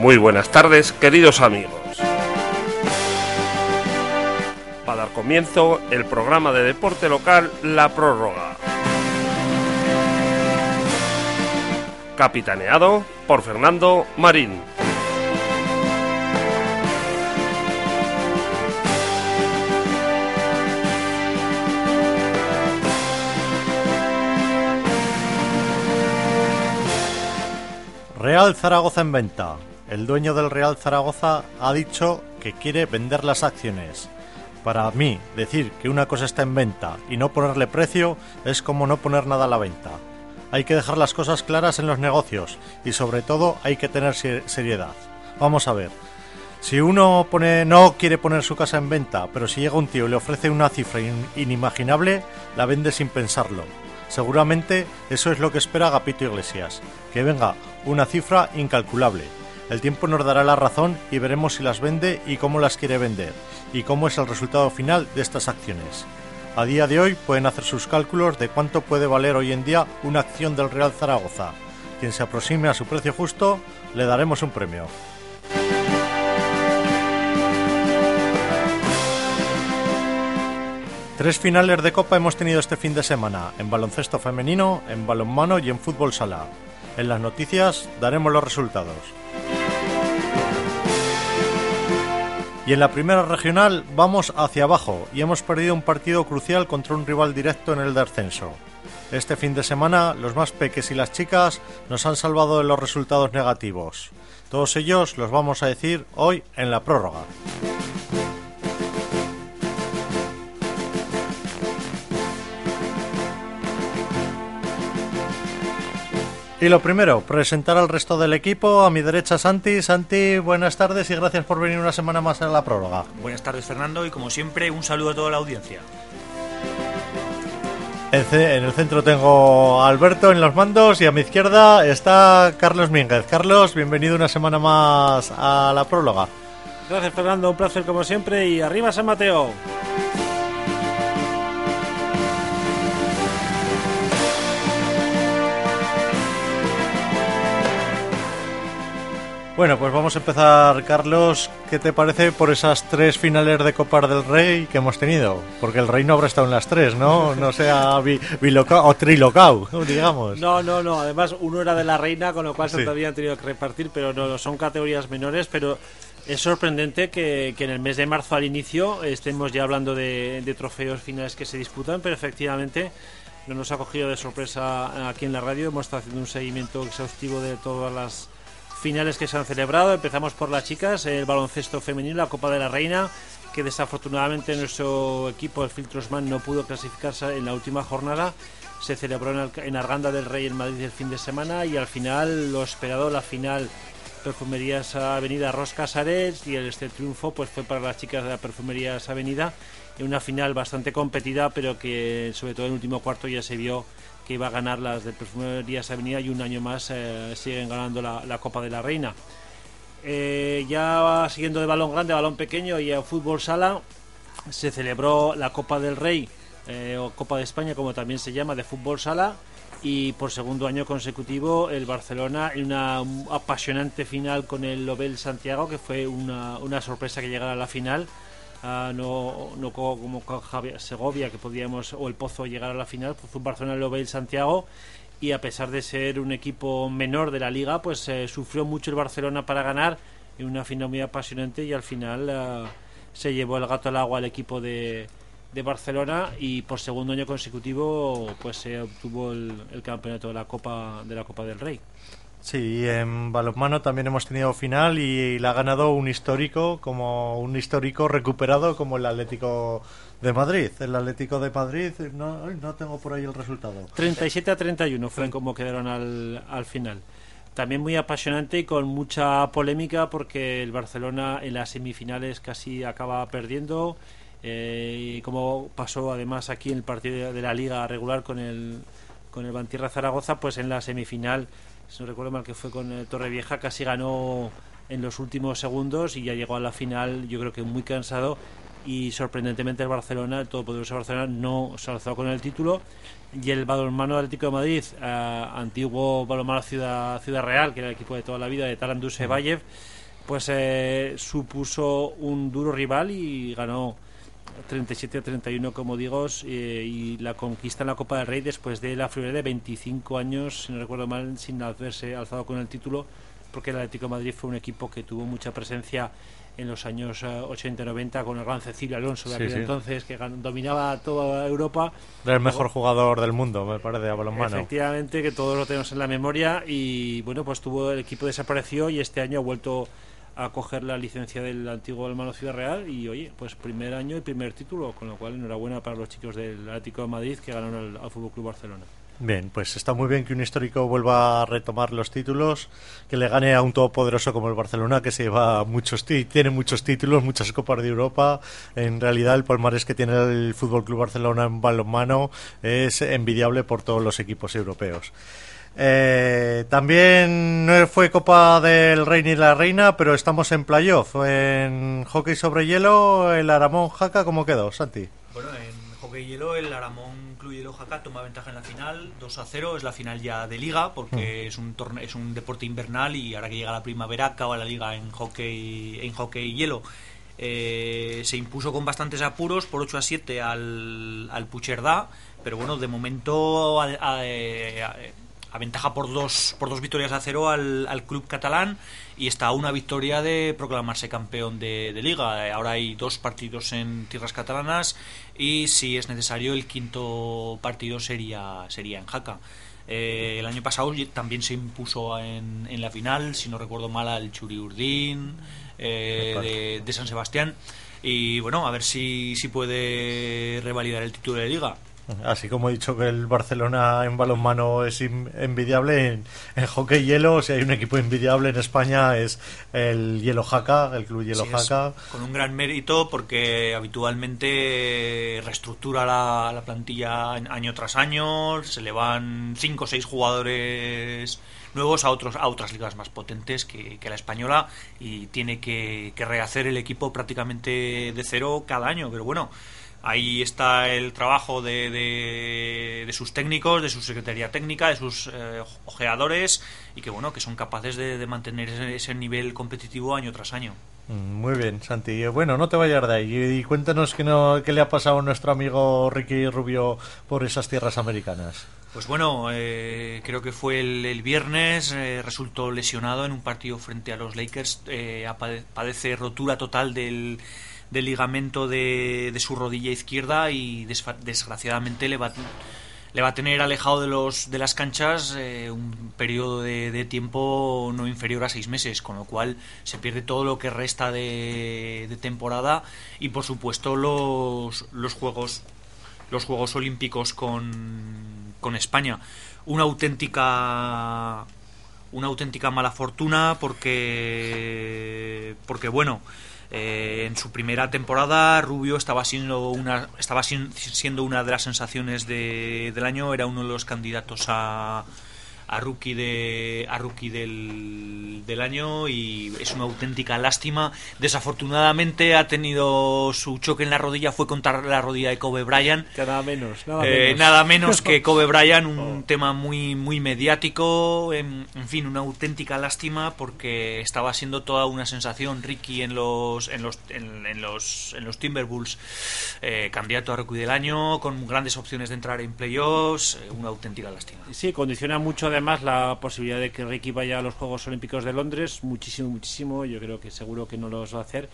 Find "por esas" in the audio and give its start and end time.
152.30-152.86, 457.28-457.68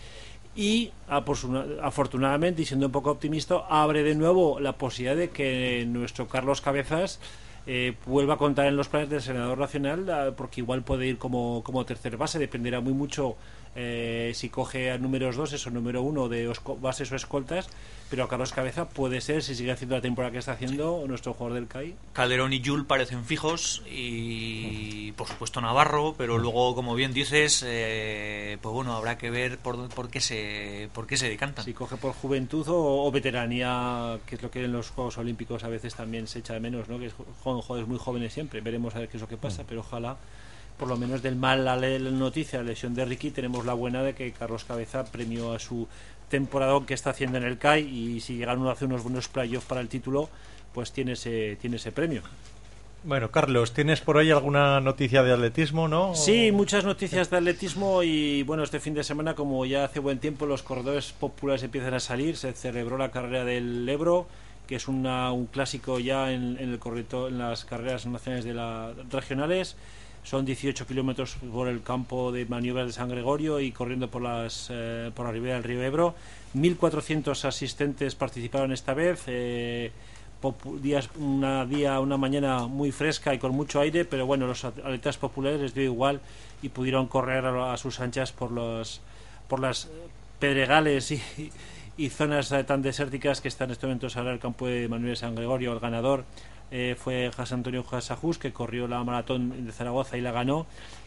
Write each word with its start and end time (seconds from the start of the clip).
Y 0.55 0.91
afortunadamente, 1.07 2.61
y 2.61 2.65
siendo 2.65 2.87
un 2.87 2.91
poco 2.91 3.11
optimista, 3.11 3.65
abre 3.69 4.03
de 4.03 4.13
nuevo 4.13 4.59
la 4.59 4.73
posibilidad 4.73 5.15
de 5.15 5.29
que 5.29 5.85
nuestro 5.87 6.27
Carlos 6.27 6.59
Cabezas 6.59 7.21
eh, 7.65 7.95
vuelva 8.05 8.33
a 8.33 8.37
contar 8.37 8.67
en 8.67 8.75
los 8.75 8.89
planes 8.89 9.09
del 9.09 9.21
senador 9.21 9.57
nacional, 9.57 10.09
ah, 10.09 10.31
porque 10.35 10.59
igual 10.59 10.83
puede 10.83 11.07
ir 11.07 11.17
como, 11.17 11.63
como 11.63 11.85
tercer 11.85 12.17
base, 12.17 12.39
dependerá 12.39 12.81
muy 12.81 12.93
mucho 12.93 13.37
eh, 13.75 14.31
si 14.35 14.49
coge 14.49 14.91
a 14.91 14.97
números 14.97 15.35
2 15.35 15.65
o 15.65 15.69
número 15.71 16.01
1 16.01 16.29
de 16.29 16.51
bases 16.79 17.11
o 17.11 17.15
escoltas, 17.15 17.67
pero 18.09 18.27
Carlos 18.27 18.53
Cabeza 18.53 18.89
puede 18.89 19.21
ser, 19.21 19.41
si 19.41 19.55
sigue 19.55 19.71
haciendo 19.71 19.95
la 19.95 20.01
temporada 20.01 20.31
que 20.31 20.37
está 20.37 20.51
haciendo, 20.51 21.03
nuestro 21.07 21.33
jugador 21.33 21.55
del 21.55 21.67
CAI. 21.67 21.95
Calderón 22.13 22.53
y 22.53 22.63
Jul 22.63 22.85
parecen 22.85 23.25
fijos 23.25 23.81
y 23.89 25.11
por 25.13 25.27
supuesto 25.27 25.61
Navarro, 25.61 26.13
pero 26.15 26.37
luego, 26.37 26.75
como 26.75 26.93
bien 26.93 27.13
dices, 27.13 27.63
eh, 27.65 28.57
pues 28.61 28.73
bueno, 28.73 28.93
habrá 28.93 29.17
que 29.17 29.31
ver 29.31 29.57
por, 29.57 29.89
por, 29.89 30.09
qué 30.09 30.21
se, 30.21 30.89
por 30.93 31.07
qué 31.07 31.17
se 31.17 31.27
decantan. 31.27 31.65
Si 31.65 31.73
coge 31.73 31.97
por 31.97 32.13
juventud 32.13 32.65
o, 32.67 33.11
veteranía, 33.11 34.19
que 34.27 34.35
es 34.35 34.43
lo 34.43 34.51
que 34.51 34.63
en 34.63 34.71
los 34.71 34.91
Juegos 34.91 35.17
Olímpicos 35.17 35.63
a 35.63 35.69
veces 35.69 35.95
también 35.95 36.27
se 36.27 36.39
echa 36.39 36.53
de 36.53 36.59
menos, 36.59 36.87
¿no? 36.89 36.99
que 36.99 37.07
es 37.07 37.13
jugadores 37.43 37.87
muy 37.87 37.97
jóvenes 37.97 38.33
siempre, 38.33 38.61
veremos 38.61 38.95
a 38.95 38.99
ver 38.99 39.09
qué 39.09 39.17
es 39.17 39.21
lo 39.21 39.27
que 39.27 39.37
pasa, 39.37 39.63
mm. 39.63 39.65
pero 39.67 39.81
ojalá 39.81 40.17
por 40.77 40.87
lo 40.87 40.97
menos 40.97 41.21
del 41.21 41.35
mal 41.35 41.65
la 41.65 41.75
noticia, 41.77 42.59
la 42.59 42.65
lesión 42.65 42.93
de 42.93 43.05
Ricky, 43.05 43.31
tenemos 43.31 43.65
la 43.65 43.73
buena 43.73 44.03
de 44.03 44.13
que 44.13 44.31
Carlos 44.31 44.63
Cabeza 44.63 45.05
premió 45.05 45.53
a 45.53 45.59
su 45.59 45.87
temporada 46.29 46.79
que 46.85 46.93
está 46.93 47.11
haciendo 47.11 47.37
en 47.37 47.43
el 47.43 47.57
CAI 47.57 47.83
y 47.83 48.19
si 48.19 48.37
llegan 48.37 48.59
uno 48.59 48.69
a 48.69 48.73
hacer 48.73 48.87
unos 48.87 49.03
buenos 49.03 49.27
playoffs 49.27 49.67
para 49.67 49.81
el 49.81 49.87
título, 49.87 50.29
pues 50.73 50.91
tiene 50.91 51.13
ese, 51.13 51.57
tiene 51.61 51.75
ese 51.75 51.91
premio. 51.91 52.23
Bueno, 53.05 53.31
Carlos, 53.31 53.73
¿tienes 53.73 53.99
por 53.99 54.17
ahí 54.17 54.31
alguna 54.31 54.79
noticia 54.79 55.23
de 55.23 55.33
atletismo, 55.33 55.89
no? 55.89 56.15
Sí, 56.15 56.53
muchas 56.53 56.85
noticias 56.85 57.29
de 57.29 57.37
atletismo 57.37 58.01
y 58.01 58.43
bueno, 58.43 58.63
este 58.63 58.79
fin 58.79 58.93
de 58.93 59.03
semana, 59.03 59.35
como 59.35 59.65
ya 59.65 59.83
hace 59.83 59.99
buen 59.99 60.19
tiempo 60.19 60.45
los 60.45 60.63
corredores 60.63 61.11
populares 61.11 61.63
empiezan 61.63 61.93
a 61.95 61.99
salir, 61.99 62.37
se 62.37 62.53
celebró 62.53 62.97
la 62.97 63.11
carrera 63.11 63.43
del 63.43 63.87
Ebro, 63.89 64.25
que 64.67 64.75
es 64.75 64.87
un 64.87 65.49
clásico 65.51 65.99
ya 65.99 66.31
en, 66.31 66.57
el 66.57 66.79
corrito, 66.79 67.27
en 67.27 67.39
las 67.39 67.65
carreras 67.65 68.05
nacionales 68.05 68.45
de 68.45 68.53
las 68.53 68.95
regionales. 69.11 69.75
Son 70.23 70.45
18 70.45 70.87
kilómetros 70.87 71.35
por 71.51 71.67
el 71.67 71.81
campo 71.83 72.31
de 72.31 72.45
maniobras 72.45 72.87
de 72.87 72.93
San 72.93 73.09
Gregorio 73.09 73.59
y 73.59 73.71
corriendo 73.71 74.09
por, 74.09 74.21
las, 74.21 74.69
eh, 74.71 75.11
por 75.13 75.25
la 75.25 75.31
ribera 75.31 75.55
del 75.55 75.63
río 75.63 75.83
Ebro. 75.83 76.15
1.400 76.55 77.45
asistentes 77.45 78.15
participaron 78.15 78.71
esta 78.71 78.93
vez. 78.93 79.23
Eh, 79.27 79.91
días, 80.81 81.09
una 81.17 81.65
día, 81.65 81.99
una 81.99 82.17
mañana 82.17 82.67
muy 82.67 82.91
fresca 82.91 83.33
y 83.33 83.39
con 83.39 83.51
mucho 83.51 83.79
aire, 83.79 84.05
pero 84.05 84.25
bueno, 84.25 84.47
los 84.47 84.65
atletas 84.65 85.17
populares 85.17 85.59
les 85.59 85.73
dio 85.73 85.83
igual 85.83 86.19
y 86.61 86.69
pudieron 86.69 87.07
correr 87.07 87.45
a, 87.45 87.75
sus 87.77 87.99
anchas 87.99 88.31
por 88.31 88.51
los 88.51 89.01
por 89.47 89.59
las 89.59 89.89
pedregales 90.39 91.11
y, 91.11 91.21
y 91.97 92.09
zonas 92.09 92.51
eh, 92.51 92.63
tan 92.63 92.81
desérticas 92.81 93.41
que 93.41 93.47
están 93.47 93.69
en 93.69 93.73
este 93.73 93.85
momento 93.85 94.07
ahora 94.15 94.33
el 94.33 94.39
campo 94.39 94.67
de 94.67 94.87
Manuel 94.87 95.15
San 95.15 95.35
Gregorio. 95.35 95.73
El 95.73 95.79
ganador 95.79 96.25
eh, 96.71 96.95
fue 96.97 97.31
José 97.35 97.53
Antonio 97.53 97.83
Jasajus, 97.83 98.37
que 98.37 98.51
corrió 98.51 98.87
la 98.87 99.03
maratón 99.03 99.65
de 99.65 99.71
Zaragoza 99.71 100.17
y 100.17 100.21
la 100.21 100.31
ganó. 100.31 100.65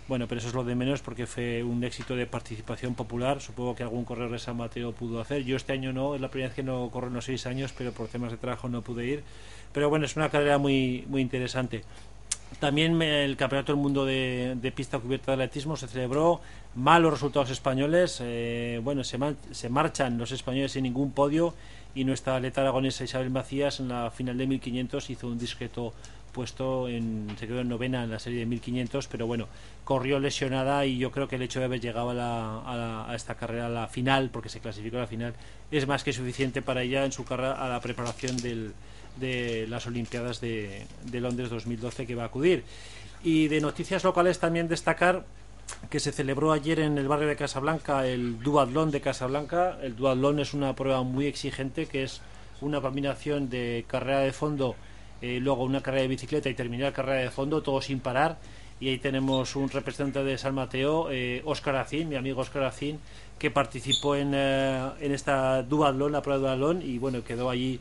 Bueno, 0.08 0.28
pero 0.28 0.38
eso 0.38 0.48
es 0.48 0.54
lo 0.54 0.62
de 0.62 0.76
menos 0.76 1.02
porque 1.02 1.26
fue 1.26 1.64
un 1.64 1.82
éxito 1.82 2.14
de 2.14 2.26
participación 2.26 2.94
popular. 2.94 3.40
Supongo 3.40 3.74
que 3.74 3.82
algún 3.82 4.04
corredor 4.04 4.30
de 4.30 4.38
San 4.38 4.56
Mateo 4.56 4.92
pudo 4.92 5.20
hacer. 5.20 5.42
Yo 5.44 5.56
este 5.56 5.72
año 5.72 5.92
no, 5.92 6.14
es 6.14 6.20
la 6.20 6.28
primera 6.28 6.48
vez 6.48 6.54
que 6.54 6.62
no 6.62 6.88
corro 6.90 7.08
en 7.08 7.14
los 7.14 7.24
seis 7.24 7.46
años, 7.46 7.74
pero 7.76 7.90
por 7.92 8.06
temas 8.06 8.30
de 8.30 8.36
trabajo 8.36 8.68
no 8.68 8.82
pude 8.82 9.06
ir. 9.06 9.24
Pero 9.72 9.90
bueno, 9.90 10.06
es 10.06 10.14
una 10.14 10.28
carrera 10.28 10.58
muy, 10.58 11.04
muy 11.08 11.20
interesante. 11.20 11.82
También 12.60 13.02
el 13.02 13.36
Campeonato 13.36 13.72
del 13.72 13.82
Mundo 13.82 14.04
de, 14.06 14.72
pista 14.74 15.00
cubierta 15.00 15.32
de 15.32 15.42
atletismo 15.42 15.76
se 15.76 15.88
celebró. 15.88 16.40
Malos 16.76 17.12
resultados 17.12 17.50
españoles. 17.50 18.18
Eh, 18.22 18.80
bueno, 18.84 19.02
se, 19.02 19.18
se 19.50 19.68
marchan 19.68 20.18
los 20.18 20.30
españoles 20.30 20.72
sin 20.72 20.84
ningún 20.84 21.10
podio 21.10 21.54
y 21.96 22.04
nuestra 22.04 22.36
atleta 22.36 22.60
aragonesa 22.60 23.04
Isabel 23.04 23.30
Macías 23.30 23.80
en 23.80 23.88
la 23.88 24.10
final 24.10 24.36
de 24.36 24.46
1500 24.46 25.10
hizo 25.10 25.28
un 25.28 25.38
discreto 25.38 25.94
puesto 26.30 26.88
en, 26.88 27.26
se 27.38 27.46
quedó 27.46 27.60
en 27.60 27.70
novena 27.70 28.04
en 28.04 28.10
la 28.10 28.18
serie 28.18 28.40
de 28.40 28.46
1500 28.46 29.08
pero 29.08 29.26
bueno 29.26 29.48
corrió 29.82 30.20
lesionada 30.20 30.84
y 30.84 30.98
yo 30.98 31.10
creo 31.10 31.26
que 31.26 31.36
el 31.36 31.42
hecho 31.42 31.58
de 31.58 31.64
haber 31.64 31.80
llegado 31.80 32.10
a, 32.10 33.10
esta 33.16 33.36
carrera 33.36 33.66
a 33.66 33.70
la 33.70 33.88
final 33.88 34.28
porque 34.30 34.50
se 34.50 34.60
clasificó 34.60 34.98
a 34.98 35.00
la 35.00 35.06
final 35.06 35.34
es 35.70 35.86
más 35.86 36.04
que 36.04 36.12
suficiente 36.12 36.60
para 36.60 36.82
ella 36.82 37.06
en 37.06 37.12
su 37.12 37.24
carrera 37.24 37.52
a 37.54 37.66
la 37.66 37.80
preparación 37.80 38.36
del, 38.36 38.74
de 39.18 39.66
las 39.66 39.86
Olimpiadas 39.86 40.42
de, 40.42 40.86
de 41.10 41.20
Londres 41.20 41.48
2012 41.48 42.06
que 42.06 42.14
va 42.14 42.24
a 42.24 42.26
acudir. 42.26 42.64
Y 43.24 43.48
de 43.48 43.62
noticias 43.62 44.04
locales 44.04 44.38
también 44.38 44.68
destacar 44.68 45.24
que 45.90 46.00
se 46.00 46.12
celebró 46.12 46.52
ayer 46.52 46.80
en 46.80 46.98
el 46.98 47.08
barrio 47.08 47.28
de 47.28 47.36
Casablanca, 47.36 48.06
el 48.06 48.40
Duatlón 48.42 48.90
de 48.90 49.00
Casablanca. 49.00 49.78
El 49.82 49.96
Duatlón 49.96 50.40
es 50.40 50.54
una 50.54 50.74
prueba 50.74 51.02
muy 51.02 51.26
exigente 51.26 51.86
que 51.86 52.02
es 52.02 52.20
una 52.60 52.80
combinación 52.80 53.48
de 53.48 53.84
carrera 53.86 54.20
de 54.20 54.32
fondo, 54.32 54.74
eh, 55.22 55.38
luego 55.40 55.64
una 55.64 55.82
carrera 55.82 56.02
de 56.02 56.08
bicicleta 56.08 56.48
y 56.48 56.54
terminar 56.54 56.92
carrera 56.92 57.20
de 57.20 57.30
fondo, 57.30 57.62
todo 57.62 57.80
sin 57.80 58.00
parar. 58.00 58.38
Y 58.78 58.88
ahí 58.88 58.98
tenemos 58.98 59.56
un 59.56 59.70
representante 59.70 60.22
de 60.22 60.36
San 60.36 60.54
Mateo, 60.54 61.08
eh, 61.10 61.42
Óscar 61.44 61.76
Acín, 61.76 62.08
mi 62.08 62.16
amigo 62.16 62.42
Óscar 62.42 62.64
Acín, 62.64 62.98
que 63.38 63.50
participó 63.50 64.16
en, 64.16 64.32
eh, 64.34 64.90
en 65.00 65.12
esta 65.12 65.62
Duatlón, 65.62 66.12
la 66.12 66.22
prueba 66.22 66.40
de 66.40 66.46
Duatlón, 66.46 66.82
y 66.82 66.98
bueno, 66.98 67.24
quedó 67.24 67.48
allí 67.48 67.80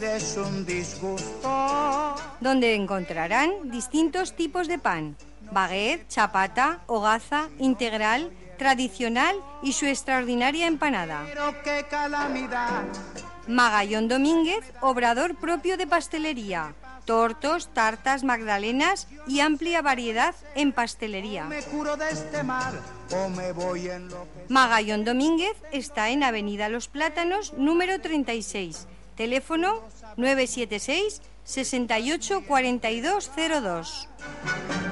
donde 2.40 2.76
encontrarán 2.76 3.72
distintos 3.72 4.36
tipos 4.36 4.68
de 4.68 4.78
pan, 4.78 5.18
baguette, 5.52 6.08
chapata, 6.08 6.82
hogaza, 6.86 7.50
integral, 7.58 8.32
tradicional 8.60 9.36
y 9.64 9.74
su 9.74 9.88
extraordinaria 9.88 10.68
empanada. 10.68 11.24
Pero 11.26 11.56
qué 11.64 11.88
calamidad. 11.90 12.84
Magallón 13.48 14.08
Domínguez, 14.08 14.64
obrador 14.80 15.36
propio 15.36 15.76
de 15.76 15.88
pastelería, 15.88 16.76
tortos, 17.06 17.68
tartas, 17.74 18.24
magdalenas 18.24 19.08
y 19.28 19.40
amplia 19.40 19.82
variedad 19.82 20.36
en 20.56 20.72
pastelería. 20.72 21.48
Este. 22.12 22.44
Magallón 24.50 25.06
Domínguez 25.06 25.58
está 25.72 26.10
en 26.10 26.24
Avenida 26.24 26.70
Los 26.70 26.88
Plátanos, 26.88 27.54
número 27.54 28.02
36. 28.02 28.88
Teléfono 29.16 29.82
976 30.18 31.22
68 31.44 32.44
4202. 32.48 34.10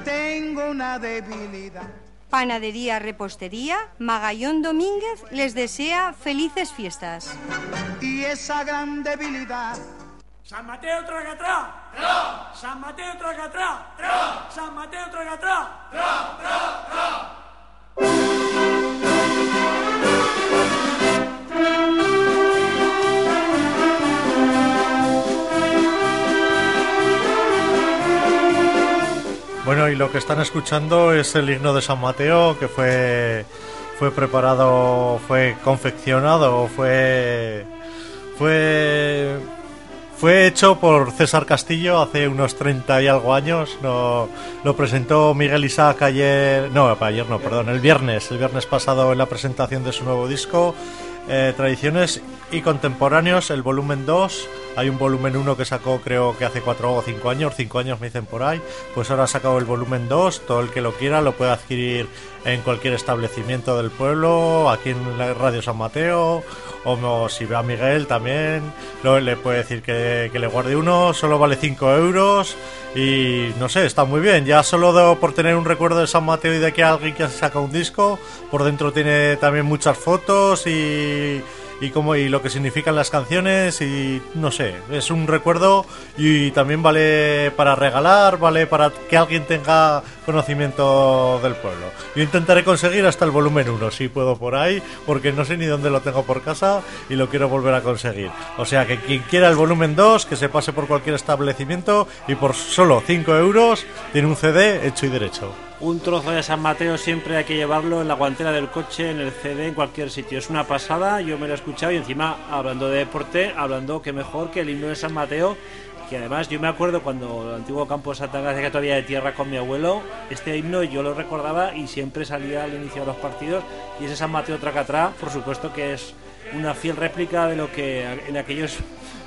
Tengo 0.06 0.70
una 0.70 1.00
debilidad. 1.00 1.88
Panadería 2.30 3.00
Repostería 3.00 3.78
Magallón 4.00 4.62
Domínguez 4.62 5.22
les 5.32 5.54
desea 5.54 6.14
felices 6.14 6.72
fiestas. 6.72 7.36
Y 8.00 8.24
esa 8.24 8.64
gran 8.64 9.04
debilidad. 9.04 9.78
San 10.52 10.66
Mateo 10.66 11.06
traga 11.06 11.32
atrás. 11.32 11.68
Tra. 11.96 12.52
San 12.54 12.82
Mateo 12.82 13.18
traga 13.18 13.46
atrás. 13.46 13.80
Tra. 13.96 14.50
San 14.54 14.76
Mateo 14.76 15.10
traga 15.10 15.32
atrás. 15.32 15.68
Tra, 15.92 16.38
tra, 16.42 16.88
tra. 16.92 17.38
Bueno, 29.64 29.88
y 29.88 29.96
lo 29.96 30.12
que 30.12 30.18
están 30.18 30.42
escuchando 30.42 31.14
es 31.14 31.34
el 31.36 31.50
himno 31.50 31.74
de 31.74 31.82
San 31.82 32.02
Mateo 32.02 32.60
que 32.60 32.68
fue 32.68 33.46
fue 33.98 34.12
preparado, 34.12 35.18
fue 35.30 35.56
confeccionado, 35.64 36.68
fue 36.68 37.66
fue 38.38 39.40
fue 40.22 40.46
hecho 40.46 40.80
por 40.80 41.12
César 41.12 41.48
Castillo 41.48 42.00
hace 42.00 42.28
unos 42.28 42.56
30 42.56 43.02
y 43.02 43.08
algo 43.08 43.34
años. 43.34 43.80
No, 43.82 44.30
lo 44.64 44.76
presentó 44.76 45.34
Miguel 45.34 45.66
Isaac 45.66 46.04
ayer, 46.04 46.70
no, 46.70 46.96
ayer 47.02 47.28
no, 47.28 47.40
perdón, 47.40 47.70
el 47.70 47.80
viernes, 47.80 48.30
el 48.30 48.38
viernes 48.38 48.68
pasado 48.68 49.14
en 49.14 49.18
la 49.18 49.26
presentación 49.26 49.84
de 49.84 49.92
su 49.92 50.04
nuevo 50.04 50.28
disco, 50.28 50.76
eh, 51.28 51.56
Tradiciones 51.58 52.22
y 52.52 52.62
Contemporáneos, 52.62 53.50
el 53.50 53.62
volumen 53.62 54.06
2. 54.06 54.48
Hay 54.78 54.90
un 54.90 54.98
volumen 54.98 55.36
1 55.36 55.58
que 55.58 55.66
sacó 55.66 56.00
creo 56.02 56.38
que 56.38 56.46
hace 56.46 56.62
4 56.62 56.94
o 56.94 57.02
5 57.02 57.30
años, 57.30 57.54
5 57.58 57.80
años 57.80 58.00
me 58.00 58.08
dicen 58.08 58.26
por 58.26 58.44
ahí. 58.44 58.62
Pues 58.96 59.10
ahora 59.12 59.24
ha 59.24 59.28
sacado 59.28 59.58
el 59.58 59.66
volumen 59.66 60.08
2, 60.08 60.42
todo 60.48 60.62
el 60.62 60.70
que 60.70 60.82
lo 60.82 60.94
quiera 60.94 61.22
lo 61.22 61.34
puede 61.34 61.52
adquirir 61.52 62.08
en 62.46 62.62
cualquier 62.62 62.94
establecimiento 62.94 63.78
del 63.78 63.92
pueblo, 63.92 64.70
aquí 64.70 64.90
en 64.90 65.18
la 65.18 65.34
Radio 65.34 65.62
San 65.62 65.78
Mateo, 65.78 66.44
o 66.86 67.30
si 67.30 67.46
ve 67.46 67.56
a 67.56 67.62
Miguel 67.62 68.08
también, 68.08 68.64
lo- 69.04 69.20
le 69.20 69.36
puede 69.36 69.58
decir 69.60 69.84
que, 69.84 70.30
que 70.32 70.40
le 70.40 70.48
guarde 70.48 70.76
uno, 70.76 71.14
solo 71.14 71.38
vale 71.38 71.56
5 71.58 71.94
euros 71.94 72.56
y 72.96 73.52
no 73.60 73.70
sé, 73.70 73.86
está 73.86 74.06
muy 74.06 74.22
bien, 74.22 74.46
ya 74.46 74.64
solo 74.64 75.18
por 75.20 75.34
tener 75.34 75.56
un 75.56 75.66
recuerdo 75.66 76.00
de 76.00 76.08
San 76.08 76.26
Mateo 76.26 76.54
y 76.56 76.58
de 76.58 76.74
que 76.74 76.84
alguien 76.84 77.14
que 77.14 77.28
saca 77.28 77.60
un 77.60 77.72
disco, 77.72 78.18
por 78.50 78.64
dentro 78.64 78.92
tiene 78.92 79.36
también 79.36 79.66
muchas 79.68 79.96
fotos 79.98 80.66
y 80.66 81.44
y 81.82 81.90
cómo 81.90 82.16
y 82.16 82.30
lo 82.30 82.42
que 82.42 82.50
significan 82.50 82.96
las 82.96 83.10
canciones 83.10 83.82
y 83.82 84.22
no 84.36 84.52
sé, 84.52 84.76
es 84.92 85.10
un 85.12 85.28
recuerdo 85.28 85.86
y 86.16 86.52
también 86.52 86.84
vale 86.84 87.52
para 87.58 87.76
regalar, 87.76 88.38
vale 88.38 88.68
para 88.68 88.92
que 89.10 89.18
alguien 89.18 89.46
tenga 89.46 90.04
conocimiento 90.26 91.40
del 91.42 91.56
pueblo. 91.56 91.88
Yo 92.16 92.24
intentaré 92.24 92.64
conseguir 92.64 93.06
hasta 93.06 93.26
el 93.26 93.32
volumen 93.32 93.70
1, 93.70 93.92
si 93.92 94.08
puedo 94.08 94.38
por 94.38 94.56
ahí, 94.56 94.82
porque 95.06 95.34
no 95.34 95.44
sé 95.44 95.58
ni 95.58 95.66
dónde 95.66 95.90
lo 95.90 96.02
tengo 96.02 96.24
por 96.24 96.44
casa 96.44 96.82
y 97.10 97.16
lo 97.16 97.30
quiero 97.30 97.50
volver 97.50 97.74
a 97.74 97.82
conseguir. 97.82 98.30
O 98.58 98.66
sea 98.66 98.86
que 98.86 99.00
quien 99.00 99.24
quiera 99.24 99.50
el 99.50 99.56
volumen 99.56 99.96
2, 99.96 100.28
que 100.28 100.36
se 100.36 100.50
pase 100.50 100.74
por 100.74 100.88
cualquier 100.88 101.16
establecimiento 101.16 102.08
y 102.28 102.36
por 102.36 102.54
solo 102.54 103.02
5 103.06 103.36
euros 103.36 103.86
tiene 104.14 104.28
un 104.28 104.36
CD 104.36 104.88
hecho 104.88 105.08
y 105.08 105.10
derecho. 105.10 105.71
Un 105.82 106.00
trozo 106.00 106.30
de 106.30 106.44
San 106.44 106.62
Mateo 106.62 106.96
siempre 106.96 107.38
hay 107.38 107.44
que 107.44 107.56
llevarlo 107.56 108.04
en 108.04 108.08
la 108.08 108.14
guantera 108.14 108.52
del 108.52 108.70
coche, 108.70 109.10
en 109.10 109.20
el 109.20 109.32
CD, 109.32 109.66
en 109.66 109.74
cualquier 109.74 110.12
sitio. 110.12 110.38
Es 110.38 110.52
una 110.52 110.68
pasada, 110.68 111.22
yo 111.22 111.40
me 111.40 111.48
lo 111.48 111.54
he 111.54 111.56
escuchado 111.56 111.92
y 111.92 111.96
encima, 111.96 112.38
hablando 112.52 112.88
de 112.88 113.00
deporte, 113.00 113.52
hablando 113.58 114.00
que 114.00 114.14
mejor 114.14 114.52
que 114.52 114.60
el 114.60 114.70
himno 114.70 114.90
de 114.90 114.96
San 114.96 115.12
Mateo, 115.12 115.58
que 116.08 116.18
además 116.18 116.50
yo 116.50 116.60
me 116.60 116.68
acuerdo 116.68 117.02
cuando 117.02 117.50
el 117.50 117.56
antiguo 117.56 117.88
campo 117.88 118.12
de 118.12 118.18
Santa 118.18 118.42
Gracia, 118.42 118.62
que 118.62 118.70
todavía 118.70 118.94
de 118.94 119.02
tierra 119.02 119.34
con 119.34 119.50
mi 119.50 119.58
abuelo, 119.58 120.04
este 120.30 120.56
himno 120.56 120.84
yo 120.84 121.02
lo 121.02 121.16
recordaba 121.16 121.76
y 121.76 121.88
siempre 121.88 122.26
salía 122.26 122.64
al 122.64 122.76
inicio 122.76 123.02
de 123.02 123.08
los 123.08 123.16
partidos. 123.16 123.64
Y 124.00 124.06
ese 124.06 124.16
San 124.16 124.30
Mateo 124.30 124.60
Tracatrá, 124.60 125.14
por 125.20 125.32
supuesto 125.32 125.74
que 125.74 125.94
es 125.94 126.14
una 126.54 126.76
fiel 126.76 126.96
réplica 126.96 127.48
de 127.48 127.56
lo 127.56 127.72
que 127.72 128.06
en 128.28 128.38
aquellos 128.38 128.78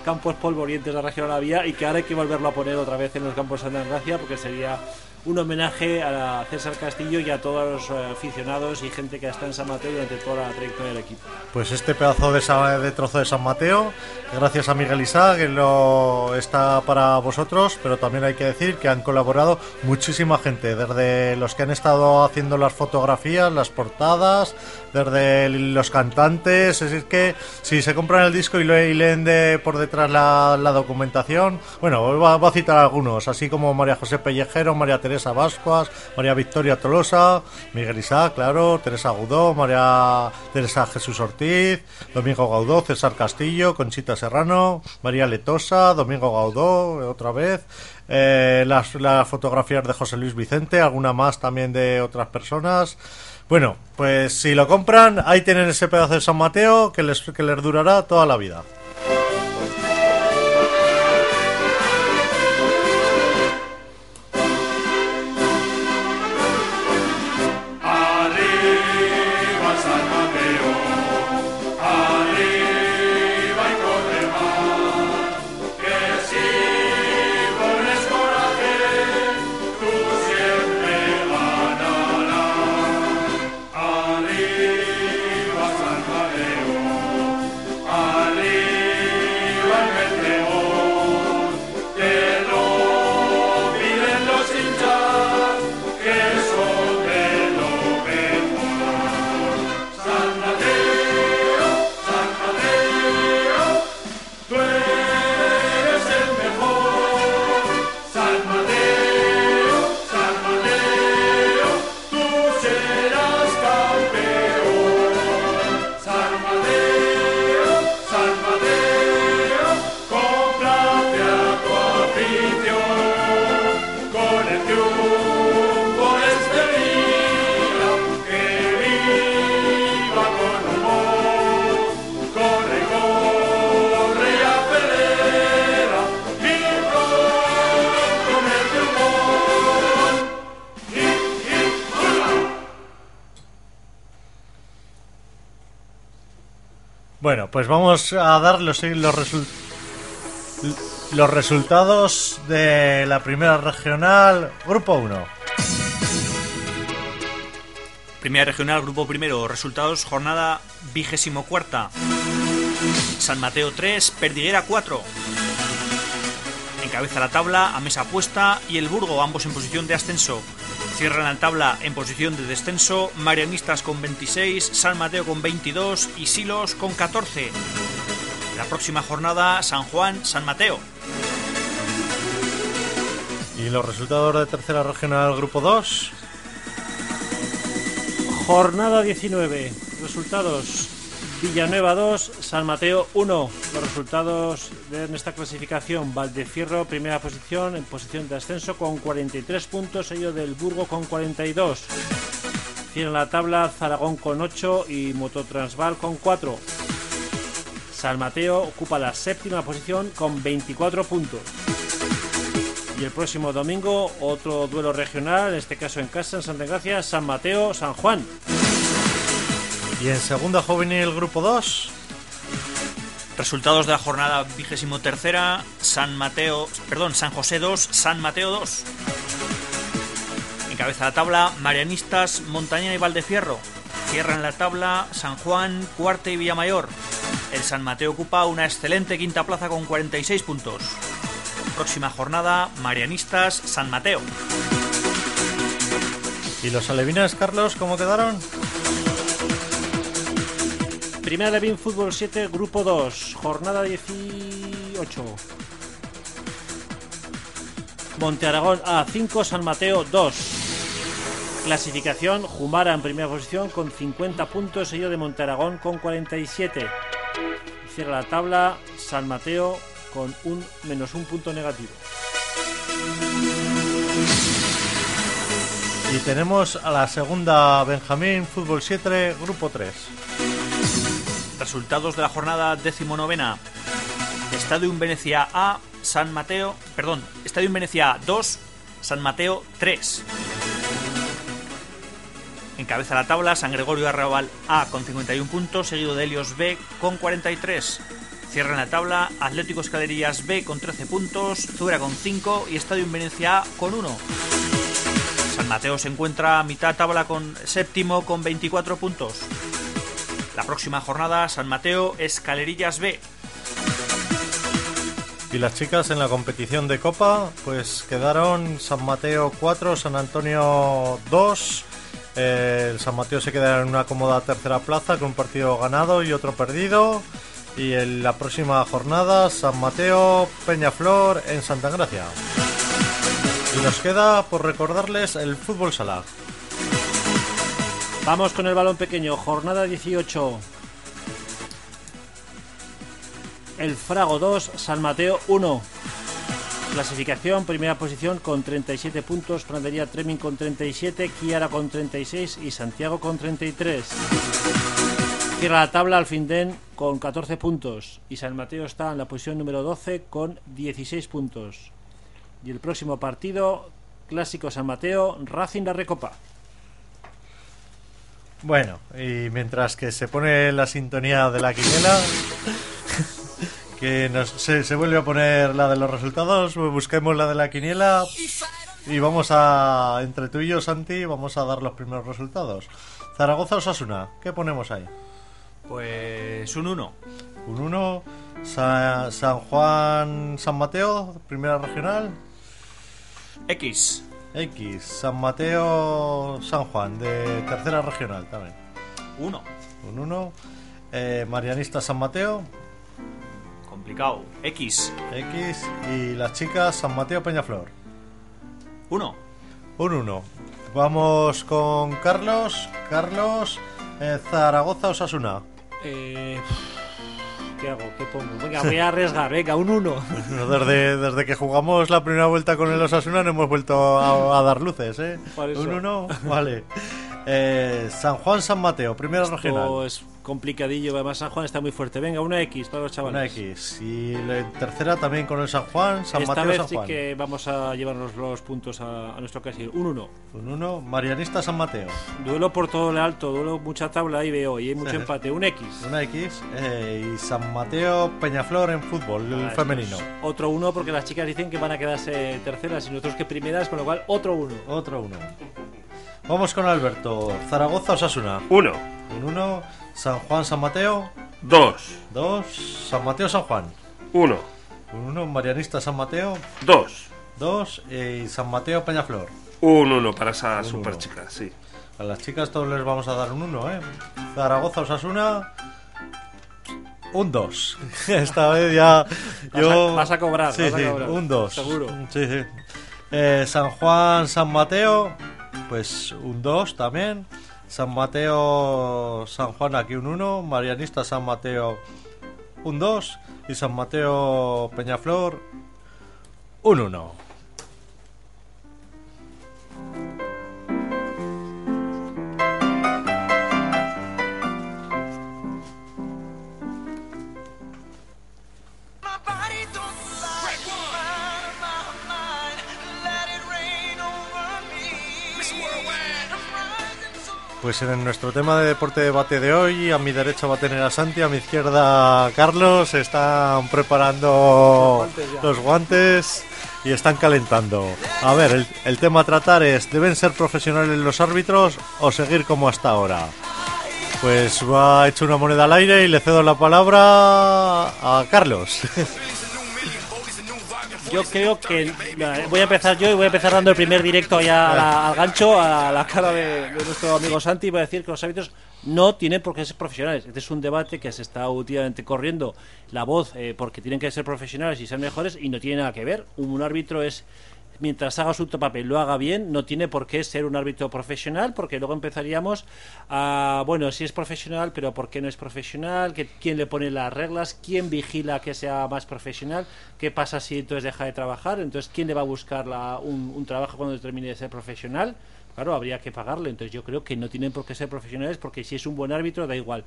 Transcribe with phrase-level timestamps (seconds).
[0.04, 2.96] campos polvorientes de la región había y que ahora hay que volverlo a poner otra
[2.96, 4.78] vez en los campos de Santa Gracia porque sería
[5.26, 9.46] un homenaje a César Castillo y a todos los eh, aficionados y gente que está
[9.46, 11.20] en San Mateo durante toda la trayectoria del equipo.
[11.52, 13.92] Pues este pedazo de, sa- de trozo de San Mateo,
[14.34, 18.88] gracias a Miguel Isaac, que lo está para vosotros, pero también hay que decir que
[18.88, 24.54] han colaborado muchísima gente, desde los que han estado haciendo las fotografías, las portadas,
[24.94, 30.08] desde los cantantes, es que si se compran el disco y, leen de por detrás
[30.08, 35.32] la, la documentación, bueno, voy a, citar algunos, así como María José Pellejero, María Teresa
[35.32, 41.82] Vascuas, María Victoria Tolosa, Miguel Isaac, claro, Teresa Gaudó, María Teresa Jesús Ortiz,
[42.14, 47.66] Domingo Gaudó, César Castillo, Conchita Serrano, María Letosa, Domingo Gaudó, otra vez,
[48.08, 52.96] eh, las, las fotografías de José Luis Vicente, alguna más también de otras personas.
[53.48, 57.42] Bueno, pues si lo compran, ahí tienen ese pedazo de San Mateo que les, que
[57.42, 58.62] les durará toda la vida.
[147.54, 149.46] Pues vamos a dar los, los, resul-
[151.12, 155.24] los resultados de la primera regional, Grupo 1.
[158.18, 160.60] Primera regional, grupo primero, resultados, jornada
[160.94, 161.90] vigésimo cuarta.
[163.20, 165.00] San Mateo 3, Perdiguera 4.
[166.84, 170.42] Encabeza la tabla a mesa puesta y el Burgo, ambos en posición de ascenso.
[170.96, 176.26] Cierran la tabla en posición de descenso Marianistas con 26, San Mateo con 22 y
[176.26, 177.50] Silos con 14.
[178.56, 180.78] La próxima jornada, San Juan, San Mateo.
[183.58, 186.12] Y los resultados de tercera regional, Grupo 2.
[188.46, 189.72] Jornada 19.
[190.00, 190.93] Resultados.
[191.44, 193.50] Villanueva 2, San Mateo 1.
[193.74, 196.14] Los resultados de esta clasificación.
[196.14, 200.06] Valdefierro, primera posición, en posición de ascenso con 43 puntos.
[200.06, 201.84] Sello del Burgo con 42.
[202.94, 206.58] Cierra la tabla Zaragón con 8 y Mototransval con 4.
[207.94, 211.40] San Mateo ocupa la séptima posición con 24 puntos.
[212.98, 217.02] Y el próximo domingo otro duelo regional, en este caso en casa, en Santa Gracia,
[217.02, 218.24] San Mateo, San Juan.
[220.04, 221.88] Y en segunda juvenil, Grupo 2.
[223.38, 228.84] Resultados de la jornada vigésimo tercera, San Mateo, perdón, San José 2, San Mateo 2.
[230.72, 233.58] Encabeza la tabla Marianistas, Montaña y Valdefierro.
[234.10, 236.86] Cierran la tabla San Juan, Cuarte y Villamayor.
[237.54, 240.82] El San Mateo ocupa una excelente quinta plaza con 46 puntos.
[241.76, 244.20] Próxima jornada, Marianistas, San Mateo.
[246.62, 248.38] ¿Y los alevines, Carlos, cómo quedaron?
[251.24, 255.24] Primera Levin Fútbol 7, Grupo 2, jornada 18.
[258.20, 260.34] Monte Aragón A5, San Mateo 2.
[261.64, 266.86] Clasificación, Jumara en primera posición con 50 puntos, sello de Monte Aragón con 47.
[267.94, 269.78] Cierra la tabla San Mateo
[270.12, 271.88] con un menos un punto negativo.
[276.14, 280.53] Y tenemos a la segunda Benjamín Fútbol 7, Grupo 3.
[281.58, 283.58] Resultados de la jornada decimonovena.
[284.52, 288.58] Stadium Venecia A, San Mateo, perdón, Stadium Venecia 2,
[289.00, 290.22] San Mateo 3.
[292.78, 297.16] Encabeza la tabla San Gregorio Arrabal A con 51 puntos, seguido de Helios B con
[297.16, 298.00] 43.
[298.50, 303.58] Cierran la tabla Atlético Escalerías B con 13 puntos, Zura con 5 y Stadium Venecia
[303.58, 304.16] A con 1.
[305.56, 309.40] San Mateo se encuentra a mitad tabla con séptimo con 24 puntos.
[310.56, 313.18] La próxima jornada San Mateo Escalerillas B.
[315.52, 321.18] Y las chicas en la competición de Copa, pues quedaron San Mateo 4, San Antonio
[321.30, 321.84] 2.
[322.36, 326.22] Eh, el San Mateo se queda en una cómoda tercera plaza con un partido ganado
[326.22, 327.22] y otro perdido.
[327.76, 332.24] Y en la próxima jornada, San Mateo Peñaflor en Santa Gracia.
[333.76, 336.22] Y nos queda por recordarles el fútbol sala.
[338.26, 340.58] Vamos con el balón pequeño, jornada 18.
[343.78, 345.82] El Frago 2, San Mateo 1.
[346.94, 353.20] Clasificación, primera posición con 37 puntos, Frandería Treming con 37, Kiara con 36 y Santiago
[353.20, 354.06] con 33.
[355.60, 359.58] Cierra la tabla al Finden con 14 puntos y San Mateo está en la posición
[359.58, 361.92] número 12 con 16 puntos.
[362.64, 363.90] Y el próximo partido,
[364.28, 366.32] Clásico San Mateo, Racing la Recopa.
[368.64, 372.18] Bueno, y mientras que se pone la sintonía de la quiniela,
[374.00, 377.68] que nos- se, se vuelve a poner la de los resultados, busquemos la de la
[377.68, 378.24] quiniela
[379.06, 382.86] y vamos a, entre tú y yo, Santi, vamos a dar los primeros resultados.
[383.36, 385.04] Zaragoza Osasuna, ¿qué ponemos ahí?
[385.86, 387.12] Pues un 1.
[387.66, 388.22] Un 1.
[388.62, 392.30] Sa- San Juan San Mateo, primera regional.
[393.68, 394.24] X.
[394.54, 395.02] X.
[395.02, 398.74] San Mateo San Juan, de tercera regional también.
[399.38, 399.62] 1.
[400.08, 400.52] Un 1.
[401.12, 402.62] Eh, Marianista San Mateo.
[403.88, 404.42] Complicado.
[404.62, 405.12] X.
[405.32, 405.86] X.
[406.10, 407.88] Y las chicas San Mateo Peñaflor.
[409.10, 409.34] 1.
[409.98, 410.42] Un 1.
[410.94, 412.88] Vamos con Carlos.
[413.10, 413.78] Carlos.
[414.20, 415.62] eh, Zaragoza Osasuna.
[416.04, 416.60] Eh,
[417.80, 418.00] ¿Qué hago?
[418.16, 418.46] ¿Qué pongo?
[418.62, 419.50] Venga, voy a arriesgar.
[419.50, 420.14] Venga, un 1.
[420.70, 424.62] Desde, desde que jugamos la primera vuelta con el Osasuna no hemos vuelto a, a
[424.62, 425.38] dar luces, ¿eh?
[425.56, 426.84] Un 1, vale.
[427.46, 430.06] Eh, San Juan San Mateo, primera regional.
[430.06, 431.12] Es complicadillo.
[431.14, 432.20] Además, San Juan está muy fuerte.
[432.20, 433.34] Venga, una X para los chavales.
[433.36, 434.00] Una X.
[434.00, 437.06] Y la tercera también con el San Juan, San Esta Mateo vez San sí Juan.
[437.08, 439.88] que vamos a llevarnos los puntos a, a nuestro casi.
[439.92, 440.28] Un 1.
[440.54, 442.06] Un 1, Marianista San Mateo.
[442.44, 445.16] Duelo por todo el alto, duelo mucha tabla ahí veo y hay mucho Sí.
[445.24, 445.50] empate.
[445.50, 445.86] Un X.
[446.06, 446.62] Una X.
[446.76, 450.16] eh, y San Mateo Peñaflor en fútbol, el Ah, femenino.
[450.16, 453.34] esto es Otro 1 porque las chicas dicen que van a quedarse terceras y nosotros
[453.34, 454.74] que primeras, con lo cual otro 1.
[454.88, 455.36] Otro 1.
[456.46, 457.50] Vamos con Alberto.
[457.70, 458.60] Zaragoza Osasuna.
[458.68, 458.92] 1.
[459.38, 460.03] Un 1.
[460.14, 461.30] San Juan San Mateo.
[461.62, 461.94] 2.
[462.32, 462.66] 2.
[463.10, 463.84] San Mateo San Juan.
[464.32, 464.58] 1.
[465.12, 465.46] Un 1.
[465.46, 466.56] Marianista San Mateo.
[466.86, 467.26] 2.
[467.58, 468.02] 2.
[468.10, 469.48] Y San Mateo Peñaflor.
[469.80, 471.18] Un 1 para esa Un super uno.
[471.20, 471.72] chica, sí.
[472.18, 474.00] A las chicas todos les vamos a dar un 1, ¿eh?
[474.54, 475.72] Zaragoza Osasuna.
[477.32, 477.98] Un 2.
[478.28, 479.24] Esta vez ya.
[479.72, 480.10] Vas yo...
[480.10, 481.74] a- vas a cobrar, Sí, vas a sí, cobrar, un 2.
[481.74, 482.06] seguro.
[482.30, 482.62] Sí, sí.
[483.32, 485.32] Eh, San Juan, San Mateo.
[485.88, 487.46] Pues un 2 también.
[487.94, 490.62] San Mateo, San Juan aquí un 1.
[490.62, 491.96] Marianista San Mateo
[492.82, 493.38] un 2.
[493.68, 495.60] Y San Mateo Peñaflor
[496.82, 497.32] un 1.
[517.84, 521.02] Pues en nuestro tema de deporte debate de hoy, a mi derecha va a tener
[521.02, 525.28] a Santi, a mi izquierda Carlos, están preparando
[525.62, 526.64] Los guantes
[527.04, 528.08] y están calentando.
[528.42, 532.64] A ver, el, el tema a tratar es, ¿deben ser profesionales los árbitros o seguir
[532.64, 533.48] como hasta ahora?
[534.40, 537.20] Pues va hecho una moneda al aire y le cedo la palabra
[538.08, 539.02] a Carlos.
[541.34, 542.12] Yo creo que
[542.70, 545.80] voy a empezar yo y voy a empezar dando el primer directo allá al gancho,
[545.80, 547.90] a la cara de, de nuestro amigo Santi.
[547.90, 548.72] Voy a decir que los árbitros
[549.06, 550.46] no tienen por qué ser profesionales.
[550.46, 552.74] Este es un debate que se está últimamente corriendo
[553.10, 556.12] la voz eh, porque tienen que ser profesionales y ser mejores y no tiene nada
[556.12, 556.46] que ver.
[556.56, 557.44] Un, árbitro es
[558.00, 561.74] mientras haga su papel lo haga bien, no tiene por qué ser un árbitro profesional,
[561.74, 562.84] porque luego empezaríamos
[563.28, 566.32] a, bueno, si es profesional, pero ¿por qué no es profesional?
[566.34, 567.78] ¿Qué- ¿Quién le pone las reglas?
[567.82, 569.86] ¿Quién vigila que sea más profesional?
[570.18, 571.80] ¿Qué pasa si entonces deja de trabajar?
[571.80, 575.36] Entonces, ¿quién le va a buscar la- un, un trabajo cuando termine de ser profesional?
[575.74, 576.70] Claro, habría que pagarle.
[576.70, 579.32] Entonces, yo creo que no tienen por qué ser profesionales, porque si es un buen
[579.32, 580.04] árbitro, da igual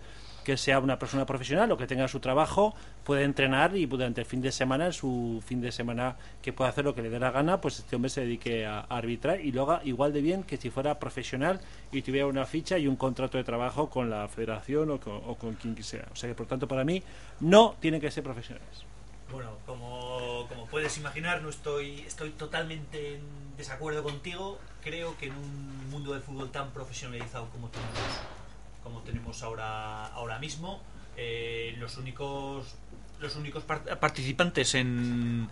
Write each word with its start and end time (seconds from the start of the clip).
que 0.47 0.55
sea 0.55 0.79
una 0.79 0.97
persona 0.97 1.25
profesional 1.25 1.69
o 1.73 1.77
que 1.77 1.87
tenga 1.87 2.07
su 2.07 2.21
trabajo, 2.21 2.73
puede 3.03 3.25
entrenar 3.25 3.75
y 3.75 3.85
durante 3.85 4.21
el 4.21 4.25
fin 4.25 4.41
de 4.41 4.53
semana, 4.53 4.93
su 4.93 5.43
fin 5.45 5.59
de 5.59 5.73
semana 5.73 6.15
que 6.41 6.53
pueda 6.53 6.69
hacer 6.69 6.85
lo 6.85 6.95
que 6.95 7.01
le 7.01 7.09
dé 7.09 7.19
la 7.19 7.31
gana, 7.31 7.59
pues 7.59 7.79
este 7.79 7.97
hombre 7.97 8.09
se 8.09 8.21
dedique 8.21 8.65
a, 8.65 8.79
arbitrar 8.79 9.41
y 9.41 9.51
lo 9.51 9.63
haga 9.63 9.81
igual 9.83 10.13
de 10.13 10.21
bien 10.21 10.43
que 10.43 10.55
si 10.55 10.69
fuera 10.69 10.99
profesional 10.99 11.59
y 11.91 12.01
tuviera 12.01 12.27
una 12.27 12.45
ficha 12.45 12.77
y 12.77 12.87
un 12.87 12.95
contrato 12.95 13.37
de 13.37 13.43
trabajo 13.43 13.89
con 13.89 14.09
la 14.09 14.25
federación 14.29 14.89
o 14.89 15.01
con, 15.01 15.19
o 15.25 15.35
con 15.35 15.55
quien 15.55 15.83
sea. 15.83 16.07
O 16.13 16.15
sea 16.15 16.29
que, 16.29 16.35
por 16.35 16.45
tanto, 16.45 16.65
para 16.65 16.85
mí, 16.85 17.03
no 17.41 17.75
tienen 17.81 17.99
que 17.99 18.09
ser 18.09 18.23
profesionales. 18.23 18.85
Bueno, 19.31 19.57
como, 19.65 20.47
puedes 20.71 20.97
imaginar, 20.97 21.41
no 21.41 21.49
estoy, 21.49 22.01
estoy 22.01 22.29
totalmente 22.31 23.15
en 23.15 23.21
desacuerdo 23.57 24.01
contigo. 24.03 24.59
Creo 24.81 25.17
que 25.17 25.27
en 25.27 25.33
un 25.33 25.89
mundo 25.89 26.13
del 26.13 26.21
fútbol 26.21 26.49
tan 26.49 26.71
profesionalizado 26.71 27.49
como 27.49 27.67
tenemos, 27.69 27.97
como 28.83 29.01
tenemos 29.01 29.43
ahora, 29.43 30.07
ahora 30.07 30.39
mismo, 30.39 30.81
eh, 31.17 31.75
los 31.77 31.97
únicos, 31.97 32.75
los 33.19 33.35
únicos 33.35 33.63
par- 33.63 33.99
participantes 33.99 34.75
en, 34.75 35.49